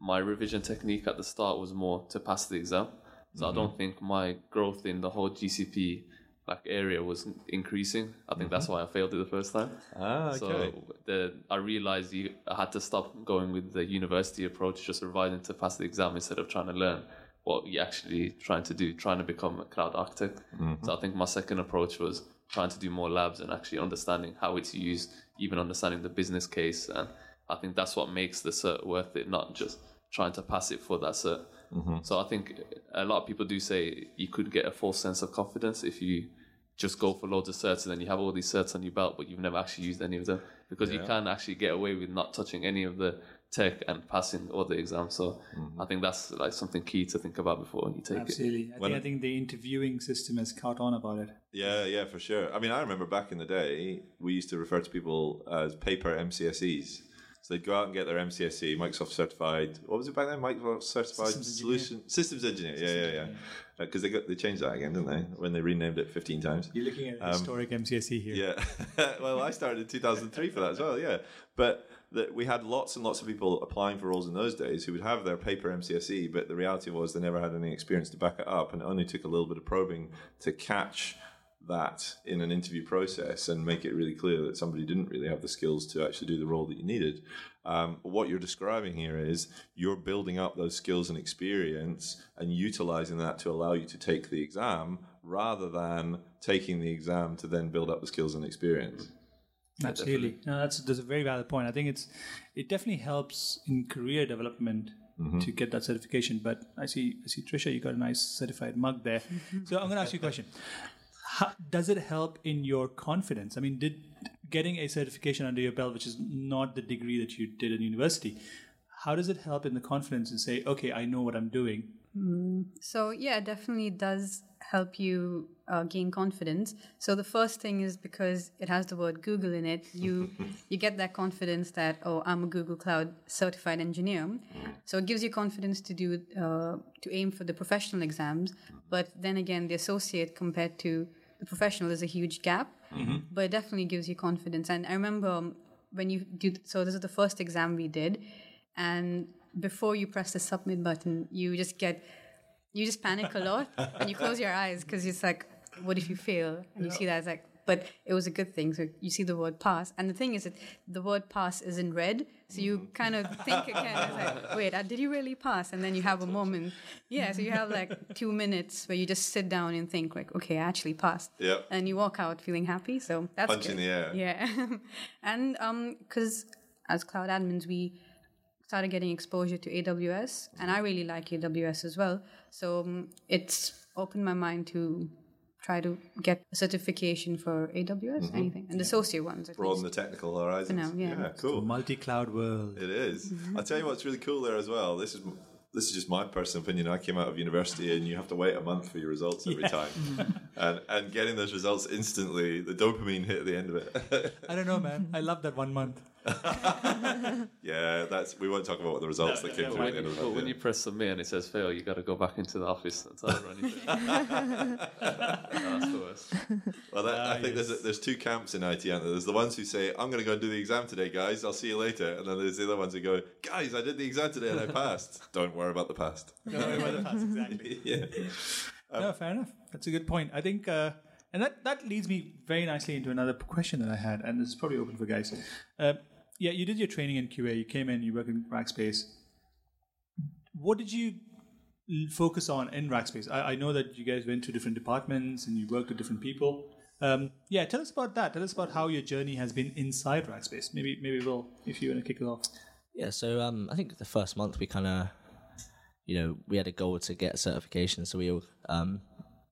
my 0.00 0.18
revision 0.18 0.60
technique 0.60 1.06
at 1.06 1.16
the 1.16 1.24
start 1.24 1.58
was 1.58 1.72
more 1.72 2.04
to 2.10 2.20
pass 2.20 2.46
the 2.46 2.56
exam. 2.56 2.88
So 3.34 3.48
I 3.50 3.52
don't 3.52 3.76
think 3.76 4.00
my 4.00 4.36
growth 4.50 4.86
in 4.86 5.02
the 5.02 5.10
whole 5.10 5.30
GCP 5.30 6.04
like 6.48 6.60
area 6.66 7.02
was 7.02 7.26
increasing. 7.48 8.14
I 8.28 8.34
think 8.36 8.50
that's 8.50 8.68
why 8.68 8.82
I 8.82 8.86
failed 8.86 9.12
it 9.14 9.16
the 9.16 9.26
first 9.26 9.52
time. 9.52 9.70
Ah, 9.96 10.28
okay. 10.28 10.38
So 10.38 10.84
the 11.04 11.34
I 11.50 11.56
realized 11.56 12.12
you 12.12 12.34
I 12.46 12.54
had 12.54 12.72
to 12.72 12.80
stop 12.80 13.24
going 13.24 13.52
with 13.52 13.72
the 13.72 13.84
university 13.84 14.44
approach, 14.44 14.84
just 14.84 15.02
revising 15.02 15.40
to 15.40 15.54
pass 15.54 15.76
the 15.76 15.84
exam 15.84 16.14
instead 16.14 16.38
of 16.38 16.48
trying 16.48 16.66
to 16.66 16.72
learn 16.72 17.02
what 17.44 17.66
you're 17.66 17.82
actually 17.82 18.30
trying 18.40 18.62
to 18.64 18.74
do, 18.74 18.92
trying 18.92 19.18
to 19.18 19.24
become 19.24 19.60
a 19.60 19.64
cloud 19.64 19.94
architect. 19.94 20.40
So 20.84 20.96
I 20.96 21.00
think 21.00 21.14
my 21.14 21.26
second 21.26 21.58
approach 21.60 21.98
was 21.98 22.22
trying 22.48 22.68
to 22.70 22.78
do 22.78 22.90
more 22.90 23.10
labs 23.10 23.40
and 23.40 23.52
actually 23.52 23.78
understanding 23.78 24.34
how 24.40 24.56
it's 24.56 24.74
used, 24.74 25.12
even 25.38 25.58
understanding 25.58 26.02
the 26.02 26.08
business 26.08 26.46
case. 26.46 26.88
And 26.88 27.08
I 27.48 27.56
think 27.56 27.76
that's 27.76 27.94
what 27.96 28.10
makes 28.10 28.40
the 28.40 28.50
cert 28.50 28.86
worth 28.86 29.16
it, 29.16 29.28
not 29.28 29.54
just 29.54 29.78
trying 30.12 30.32
to 30.32 30.42
pass 30.42 30.70
it 30.70 30.80
for 30.80 30.98
that 30.98 31.12
cert. 31.12 31.44
Mm-hmm. 31.74 31.98
So 32.02 32.18
I 32.18 32.24
think 32.24 32.54
a 32.94 33.04
lot 33.04 33.22
of 33.22 33.26
people 33.26 33.44
do 33.46 33.60
say 33.60 34.08
you 34.16 34.28
could 34.28 34.50
get 34.50 34.66
a 34.66 34.70
false 34.70 34.98
sense 34.98 35.22
of 35.22 35.32
confidence 35.32 35.84
if 35.84 36.00
you 36.02 36.28
just 36.76 36.98
go 36.98 37.14
for 37.14 37.26
loads 37.26 37.48
of 37.48 37.54
certs 37.54 37.84
and 37.84 37.92
then 37.92 38.00
you 38.00 38.06
have 38.06 38.18
all 38.18 38.32
these 38.32 38.52
certs 38.52 38.74
on 38.74 38.82
your 38.82 38.92
belt, 38.92 39.16
but 39.16 39.28
you've 39.28 39.40
never 39.40 39.56
actually 39.56 39.84
used 39.86 40.02
any 40.02 40.18
of 40.18 40.26
them 40.26 40.40
because 40.68 40.90
you 40.90 41.00
can 41.00 41.26
actually 41.26 41.54
get 41.54 41.72
away 41.72 41.94
with 41.94 42.10
not 42.10 42.34
touching 42.34 42.66
any 42.66 42.84
of 42.84 42.98
the 42.98 43.18
tech 43.50 43.82
and 43.88 44.06
passing 44.08 44.50
all 44.50 44.64
the 44.64 44.76
exams. 44.76 45.14
So 45.14 45.40
mm-hmm. 45.58 45.80
I 45.80 45.86
think 45.86 46.02
that's 46.02 46.32
like 46.32 46.52
something 46.52 46.82
key 46.82 47.06
to 47.06 47.18
think 47.18 47.38
about 47.38 47.60
before 47.60 47.90
you 47.94 48.02
take 48.02 48.18
it. 48.18 48.20
Absolutely. 48.22 48.72
I 48.74 48.78
When- 48.78 48.90
think, 48.90 49.00
I 49.00 49.02
think 49.02 49.20
the 49.22 49.38
interviewing 49.38 50.00
system 50.00 50.36
has 50.36 50.52
caught 50.52 50.78
on 50.80 50.92
about 50.92 51.20
it. 51.20 51.30
Yeah, 51.52 51.84
yeah, 51.84 52.04
for 52.04 52.18
sure. 52.18 52.52
I 52.52 52.58
mean, 52.58 52.70
I 52.70 52.80
remember 52.80 53.06
back 53.06 53.32
in 53.32 53.38
the 53.38 53.46
day, 53.46 54.02
we 54.20 54.34
used 54.34 54.50
to 54.50 54.58
refer 54.58 54.80
to 54.80 54.90
people 54.90 55.46
as 55.50 55.74
paper 55.74 56.14
MCSEs. 56.14 57.02
So 57.46 57.54
they'd 57.54 57.64
go 57.64 57.76
out 57.76 57.84
and 57.84 57.94
get 57.94 58.06
their 58.06 58.18
MCSE, 58.18 58.76
Microsoft 58.76 59.10
certified. 59.10 59.78
What 59.86 59.98
was 59.98 60.08
it 60.08 60.16
back 60.16 60.26
then? 60.26 60.40
Microsoft 60.40 60.82
certified 60.82 61.28
Systems 61.28 61.62
engineer. 61.62 62.02
systems 62.08 62.44
engineer. 62.44 62.74
Yeah, 62.76 62.88
yeah, 62.88 63.12
yeah. 63.12 63.26
Because 63.78 64.02
uh, 64.02 64.08
they 64.08 64.12
got 64.12 64.26
they 64.26 64.34
changed 64.34 64.62
that 64.62 64.72
again, 64.72 64.94
didn't 64.94 65.06
they? 65.06 65.20
When 65.36 65.52
they 65.52 65.60
renamed 65.60 65.96
it 66.00 66.10
fifteen 66.10 66.40
times. 66.40 66.70
You're 66.72 66.86
looking 66.86 67.10
at 67.10 67.22
um, 67.22 67.28
historic 67.28 67.70
MCSE 67.70 68.20
here. 68.20 68.34
Yeah. 68.34 69.14
well, 69.22 69.40
I 69.40 69.52
started 69.52 69.78
in 69.78 69.86
2003 69.86 70.50
for 70.50 70.58
that 70.58 70.72
as 70.72 70.80
well, 70.80 70.98
yeah. 70.98 71.18
But 71.54 71.88
that 72.10 72.34
we 72.34 72.46
had 72.46 72.64
lots 72.64 72.96
and 72.96 73.04
lots 73.04 73.20
of 73.20 73.28
people 73.28 73.62
applying 73.62 74.00
for 74.00 74.08
roles 74.08 74.26
in 74.26 74.34
those 74.34 74.56
days 74.56 74.84
who 74.84 74.90
would 74.90 75.02
have 75.02 75.24
their 75.24 75.36
paper 75.36 75.68
MCSE, 75.68 76.32
but 76.32 76.48
the 76.48 76.56
reality 76.56 76.90
was 76.90 77.12
they 77.12 77.20
never 77.20 77.40
had 77.40 77.54
any 77.54 77.72
experience 77.72 78.10
to 78.10 78.16
back 78.16 78.40
it 78.40 78.48
up, 78.48 78.72
and 78.72 78.82
it 78.82 78.84
only 78.86 79.04
took 79.04 79.22
a 79.22 79.28
little 79.28 79.46
bit 79.46 79.56
of 79.56 79.64
probing 79.64 80.10
to 80.40 80.50
catch 80.50 81.14
that 81.68 82.14
in 82.24 82.40
an 82.40 82.52
interview 82.52 82.84
process 82.84 83.48
and 83.48 83.64
make 83.64 83.84
it 83.84 83.94
really 83.94 84.14
clear 84.14 84.42
that 84.42 84.56
somebody 84.56 84.84
didn't 84.84 85.08
really 85.08 85.28
have 85.28 85.42
the 85.42 85.48
skills 85.48 85.86
to 85.88 86.04
actually 86.04 86.28
do 86.28 86.38
the 86.38 86.46
role 86.46 86.66
that 86.66 86.76
you 86.76 86.84
needed. 86.84 87.22
Um, 87.64 87.98
what 88.02 88.28
you're 88.28 88.38
describing 88.38 88.94
here 88.94 89.18
is 89.18 89.48
you're 89.74 89.96
building 89.96 90.38
up 90.38 90.56
those 90.56 90.76
skills 90.76 91.10
and 91.10 91.18
experience 91.18 92.22
and 92.38 92.52
utilizing 92.52 93.18
that 93.18 93.38
to 93.40 93.50
allow 93.50 93.72
you 93.72 93.86
to 93.86 93.98
take 93.98 94.30
the 94.30 94.40
exam 94.40 95.00
rather 95.22 95.68
than 95.68 96.20
taking 96.40 96.80
the 96.80 96.90
exam 96.90 97.36
to 97.36 97.46
then 97.48 97.68
build 97.68 97.90
up 97.90 98.00
the 98.00 98.06
skills 98.06 98.34
and 98.34 98.44
experience. 98.44 99.04
Mm-hmm. 99.04 99.86
Absolutely. 99.86 100.38
No, 100.46 100.58
that's 100.58 100.78
that's 100.80 101.00
a 101.00 101.02
very 101.02 101.22
valid 101.22 101.48
point. 101.48 101.68
I 101.68 101.72
think 101.72 101.88
it's 101.88 102.08
it 102.54 102.68
definitely 102.68 103.02
helps 103.02 103.60
in 103.66 103.86
career 103.88 104.24
development 104.24 104.90
mm-hmm. 105.20 105.40
to 105.40 105.52
get 105.52 105.70
that 105.72 105.84
certification. 105.84 106.40
But 106.42 106.62
I 106.78 106.86
see 106.86 107.16
I 107.24 107.28
see 107.28 107.42
Trisha, 107.42 107.72
you 107.72 107.80
got 107.80 107.94
a 107.94 107.98
nice 107.98 108.20
certified 108.20 108.76
mug 108.76 109.04
there. 109.04 109.20
Mm-hmm. 109.20 109.64
so 109.66 109.76
I'm 109.76 109.88
going 109.88 109.96
to 109.96 110.02
ask 110.02 110.12
you 110.12 110.18
a 110.18 110.20
question. 110.20 110.46
How, 111.36 111.52
does 111.70 111.90
it 111.90 111.98
help 111.98 112.38
in 112.44 112.64
your 112.64 112.88
confidence? 112.88 113.58
I 113.58 113.60
mean, 113.60 113.78
did 113.78 114.06
getting 114.48 114.76
a 114.78 114.86
certification 114.88 115.44
under 115.44 115.60
your 115.60 115.72
belt, 115.72 115.92
which 115.92 116.06
is 116.06 116.16
not 116.18 116.74
the 116.74 116.80
degree 116.80 117.20
that 117.20 117.36
you 117.36 117.46
did 117.46 117.72
in 117.72 117.82
university, 117.82 118.38
how 119.04 119.14
does 119.14 119.28
it 119.28 119.36
help 119.36 119.66
in 119.66 119.74
the 119.74 119.80
confidence 119.80 120.30
and 120.30 120.40
say, 120.40 120.62
okay, 120.66 120.92
I 120.92 121.04
know 121.04 121.20
what 121.20 121.36
I'm 121.36 121.50
doing? 121.50 121.82
So 122.80 123.10
yeah, 123.10 123.36
it 123.36 123.44
definitely 123.44 123.90
does 123.90 124.42
help 124.60 124.98
you 124.98 125.48
uh, 125.68 125.82
gain 125.82 126.10
confidence. 126.10 126.74
So 126.98 127.14
the 127.14 127.24
first 127.24 127.60
thing 127.60 127.82
is 127.82 127.98
because 127.98 128.52
it 128.58 128.70
has 128.70 128.86
the 128.86 128.96
word 128.96 129.20
Google 129.20 129.52
in 129.52 129.66
it, 129.66 129.84
you 129.92 130.30
you 130.70 130.78
get 130.78 130.96
that 130.96 131.12
confidence 131.12 131.70
that 131.72 131.98
oh, 132.04 132.22
I'm 132.24 132.44
a 132.44 132.46
Google 132.46 132.76
Cloud 132.76 133.14
certified 133.26 133.80
engineer. 133.80 134.38
So 134.86 134.96
it 134.96 135.04
gives 135.04 135.22
you 135.22 135.28
confidence 135.28 135.82
to 135.82 135.92
do 135.92 136.22
uh, 136.40 136.76
to 137.02 137.12
aim 137.12 137.30
for 137.30 137.44
the 137.44 137.52
professional 137.52 138.02
exams. 138.02 138.54
But 138.88 139.10
then 139.20 139.36
again, 139.36 139.68
the 139.68 139.74
associate 139.74 140.34
compared 140.34 140.78
to 140.78 141.06
the 141.40 141.46
professional 141.46 141.90
is 141.90 142.02
a 142.02 142.06
huge 142.06 142.42
gap. 142.42 142.68
But 143.32 143.44
it 143.46 143.50
definitely 143.50 143.84
gives 143.84 144.08
you 144.08 144.14
confidence. 144.14 144.70
And 144.70 144.86
I 144.86 144.92
remember 144.92 145.28
um, 145.28 145.56
when 145.92 146.08
you 146.10 146.20
do. 146.20 146.52
So 146.64 146.84
this 146.84 146.94
is 146.94 147.00
the 147.00 147.08
first 147.08 147.40
exam 147.40 147.76
we 147.76 147.88
did, 147.88 148.22
and 148.76 149.28
before 149.58 149.96
you 149.96 150.06
press 150.06 150.32
the 150.32 150.38
submit 150.38 150.82
button, 150.82 151.28
you 151.30 151.56
just 151.56 151.78
get 151.78 152.04
you 152.76 152.84
just 152.84 153.02
panic 153.02 153.34
a 153.34 153.38
lot 153.38 153.68
and 153.98 154.10
you 154.10 154.14
close 154.14 154.38
your 154.38 154.52
eyes 154.52 154.84
because 154.84 155.06
it's 155.06 155.22
like, 155.22 155.46
what 155.82 155.96
if 155.96 156.10
you 156.10 156.16
fail? 156.16 156.62
And 156.74 156.84
you 156.84 156.90
see 156.90 157.06
that 157.06 157.16
it's 157.18 157.26
like, 157.26 157.44
but 157.66 157.86
it 158.04 158.14
was 158.14 158.26
a 158.26 158.30
good 158.30 158.54
thing. 158.54 158.72
So 158.72 158.88
you 159.00 159.10
see 159.10 159.24
the 159.24 159.36
word 159.36 159.60
pass, 159.60 159.92
and 159.98 160.08
the 160.08 160.14
thing 160.14 160.34
is 160.34 160.44
that 160.44 160.54
the 160.88 161.02
word 161.02 161.28
pass 161.28 161.60
is 161.60 161.78
in 161.78 161.92
red, 161.92 162.26
so 162.48 162.60
you 162.60 162.88
kind 162.94 163.14
of 163.16 163.26
think 163.44 163.68
again. 163.68 163.96
It's 163.96 164.14
like, 164.14 164.56
wait, 164.56 164.72
uh, 164.72 164.82
did 164.82 164.98
you 164.98 165.10
really 165.10 165.34
pass? 165.34 165.72
And 165.72 165.82
then 165.82 165.94
you 165.94 166.02
have 166.02 166.22
a 166.22 166.26
moment, 166.26 166.72
yeah. 167.08 167.32
So 167.32 167.42
you 167.42 167.50
have 167.50 167.70
like 167.70 168.14
two 168.14 168.32
minutes 168.32 168.88
where 168.88 168.96
you 168.96 169.04
just 169.04 169.30
sit 169.32 169.48
down 169.48 169.74
and 169.74 169.90
think, 169.90 170.14
like, 170.14 170.34
okay, 170.36 170.58
I 170.58 170.62
actually 170.62 170.94
passed. 170.94 171.32
Yep. 171.38 171.66
And 171.70 171.88
you 171.88 171.96
walk 171.96 172.20
out 172.20 172.40
feeling 172.40 172.64
happy. 172.64 173.00
So 173.00 173.28
that's 173.34 173.50
Punch 173.50 173.66
in 173.66 173.76
the 173.76 173.86
air. 173.86 174.12
Yeah, 174.14 174.48
and 175.22 175.56
um, 175.58 175.96
because 175.98 176.46
as 176.88 177.02
cloud 177.02 177.28
admins, 177.28 177.66
we 177.66 178.00
started 178.68 178.88
getting 178.88 179.10
exposure 179.10 179.58
to 179.58 179.70
AWS, 179.70 180.48
and 180.60 180.70
I 180.70 180.78
really 180.78 181.04
like 181.04 181.26
AWS 181.30 181.84
as 181.84 181.96
well. 181.96 182.22
So 182.50 182.80
um, 182.80 183.08
it's 183.28 183.86
opened 183.96 184.24
my 184.24 184.34
mind 184.34 184.68
to 184.68 185.08
try 185.66 185.80
to 185.80 185.98
get 186.22 186.42
a 186.52 186.56
certification 186.56 187.36
for 187.36 187.68
AWS, 187.74 188.26
mm-hmm. 188.26 188.36
anything, 188.36 188.66
and 188.70 188.78
the 188.78 188.82
associate 188.82 189.24
ones. 189.24 189.48
At 189.50 189.56
Broaden 189.56 189.82
least. 189.82 189.94
the 189.94 190.02
technical 190.02 190.38
horizons. 190.38 190.78
now, 190.78 190.92
yeah. 190.96 191.30
cool. 191.38 191.60
Multi-cloud 191.60 192.32
world. 192.32 192.78
It 192.78 192.90
is. 192.90 193.32
Mm-hmm. 193.32 193.56
I'll 193.56 193.64
tell 193.64 193.78
you 193.78 193.86
what's 193.86 194.04
really 194.04 194.18
cool 194.18 194.40
there 194.42 194.56
as 194.56 194.68
well. 194.68 194.96
This 194.96 195.14
is 195.16 195.22
this 195.74 195.88
is 195.88 195.92
just 195.92 196.08
my 196.08 196.24
personal 196.24 196.62
opinion. 196.64 196.86
I 196.88 196.98
came 196.98 197.18
out 197.18 197.28
of 197.28 197.38
university 197.38 197.94
and 197.96 198.06
you 198.06 198.16
have 198.16 198.28
to 198.28 198.36
wait 198.36 198.56
a 198.56 198.60
month 198.60 198.90
for 198.90 198.98
your 198.98 199.10
results 199.10 199.46
every 199.46 199.68
time, 199.68 199.90
and 200.56 200.80
and 200.88 201.12
getting 201.12 201.34
those 201.34 201.52
results 201.52 201.86
instantly, 201.86 202.60
the 202.60 202.72
dopamine 202.72 203.24
hit 203.24 203.38
at 203.40 203.46
the 203.50 203.56
end 203.56 203.68
of 203.70 203.76
it. 203.76 204.34
I 204.48 204.54
don't 204.54 204.68
know, 204.68 204.78
man. 204.78 205.08
I 205.18 205.20
love 205.20 205.42
that 205.42 205.56
one 205.56 205.72
month. 205.74 206.00
Yeah, 207.62 208.04
that's. 208.08 208.38
We 208.38 208.48
won't 208.48 208.64
talk 208.64 208.78
about 208.80 208.92
what 208.92 209.00
the 209.00 209.08
results 209.08 209.42
that 209.42 209.56
came 209.56 209.72
through 209.72 209.86
at 209.86 209.92
the 209.92 209.98
end 209.98 210.06
of 210.06 210.16
the 210.16 210.22
But 210.22 210.30
when 210.30 210.46
you 210.46 210.54
press 210.54 210.78
submit 210.78 211.10
and 211.12 211.20
it 211.20 211.26
says 211.26 211.48
fail, 211.48 211.72
you 211.72 211.82
got 211.82 211.96
to 211.96 212.02
go 212.02 212.14
back 212.14 212.38
into 212.38 212.58
the 212.60 212.66
office 212.66 213.04
and 213.06 213.18
tell 213.18 213.30
everyone. 213.30 214.78
That's 215.00 215.86
the 215.92 215.98
worst. 215.98 216.34
Well, 216.92 217.02
that, 217.04 217.14
Ah, 217.18 217.32
I 217.34 217.40
think 217.42 217.54
there's 217.54 217.82
there's 217.82 217.98
two 217.98 218.16
camps 218.16 218.54
in 218.54 218.62
IT. 218.62 218.86
Aren't 218.88 219.02
there? 219.02 219.12
There's 219.12 219.24
the 219.24 219.32
ones 219.32 219.56
who 219.56 219.64
say, 219.64 219.90
"I'm 219.98 220.10
going 220.10 220.18
to 220.18 220.24
go 220.24 220.32
and 220.32 220.40
do 220.40 220.48
the 220.48 220.58
exam 220.58 220.86
today, 220.86 221.08
guys. 221.08 221.44
I'll 221.44 221.52
see 221.52 221.68
you 221.68 221.76
later," 221.76 222.14
and 222.14 222.26
then 222.26 222.38
there's 222.38 222.56
the 222.56 222.64
other 222.64 222.76
ones 222.76 222.94
who 222.94 223.00
go, 223.00 223.20
"Guys, 223.42 223.74
I 223.74 223.82
did 223.82 223.98
the 223.98 224.06
exam 224.06 224.32
today 224.32 224.50
and 224.50 224.60
I 224.60 224.66
passed. 224.66 225.22
Don't 225.32 225.54
worry 225.54 225.70
about 225.70 225.88
the 225.88 225.94
past." 225.94 226.32
Don't 226.48 226.60
worry 226.60 226.78
about 226.78 226.96
the 226.96 227.02
past, 227.02 227.22
exactly. 227.24 227.80
yeah. 227.84 228.04
no, 228.92 229.12
fair 229.12 229.32
enough. 229.32 229.50
That's 229.72 229.86
a 229.86 229.90
good 229.90 230.06
point. 230.06 230.30
I 230.32 230.40
think, 230.40 230.68
uh, 230.68 230.92
and 231.32 231.42
that, 231.42 231.64
that 231.64 231.86
leads 231.88 232.08
me 232.08 232.34
very 232.46 232.64
nicely 232.64 232.94
into 232.96 233.10
another 233.10 233.32
question 233.34 233.80
that 233.80 233.90
I 233.90 233.96
had, 233.96 234.20
and 234.20 234.40
this 234.40 234.48
is 234.48 234.54
probably 234.54 234.78
open 234.78 234.96
for 234.96 235.06
guys. 235.06 235.34
Uh, 235.78 235.94
yeah, 236.38 236.52
you 236.52 236.66
did 236.66 236.78
your 236.78 236.88
training 236.88 237.16
in 237.16 237.28
QA. 237.28 237.56
You 237.56 237.64
came 237.64 237.88
in, 237.88 238.02
you 238.02 238.14
worked 238.14 238.28
in 238.28 238.44
Rackspace. 238.52 239.04
What 240.54 240.78
did 240.78 240.92
you 240.92 241.14
focus 242.10 242.48
on 242.48 242.72
in 242.74 242.88
Rackspace? 242.88 243.30
I, 243.30 243.52
I 243.52 243.54
know 243.56 243.72
that 243.72 243.96
you 243.96 244.04
guys 244.04 244.26
went 244.26 244.44
to 244.44 244.52
different 244.52 244.74
departments 244.74 245.46
and 245.46 245.56
you 245.56 245.66
worked 245.68 245.88
with 245.88 245.98
different 245.98 246.20
people. 246.20 246.70
Um, 247.00 247.30
yeah, 247.50 247.64
tell 247.66 247.80
us 247.80 247.90
about 247.90 248.14
that. 248.14 248.32
Tell 248.32 248.42
us 248.42 248.52
about 248.52 248.72
how 248.72 248.88
your 248.88 249.02
journey 249.02 249.34
has 249.36 249.52
been 249.52 249.72
inside 249.76 250.26
Rackspace. 250.26 250.72
Maybe, 250.72 250.98
maybe 251.02 251.24
Will, 251.24 251.48
if 251.66 251.82
you 251.82 251.90
want 251.90 252.04
to 252.04 252.12
kick 252.12 252.20
it 252.20 252.24
off. 252.24 252.42
Yeah, 252.94 253.10
so 253.10 253.40
um, 253.40 253.68
I 253.70 253.76
think 253.76 253.98
the 253.98 254.06
first 254.06 254.36
month 254.36 254.58
we 254.58 254.66
kind 254.66 254.86
of, 254.86 255.08
you 256.06 256.18
know, 256.18 256.36
we 256.48 256.56
had 256.56 256.66
a 256.66 256.72
goal 256.72 256.98
to 256.98 257.14
get 257.14 257.38
certification, 257.38 258.06
so 258.06 258.18
we 258.18 258.40
um, 258.70 259.02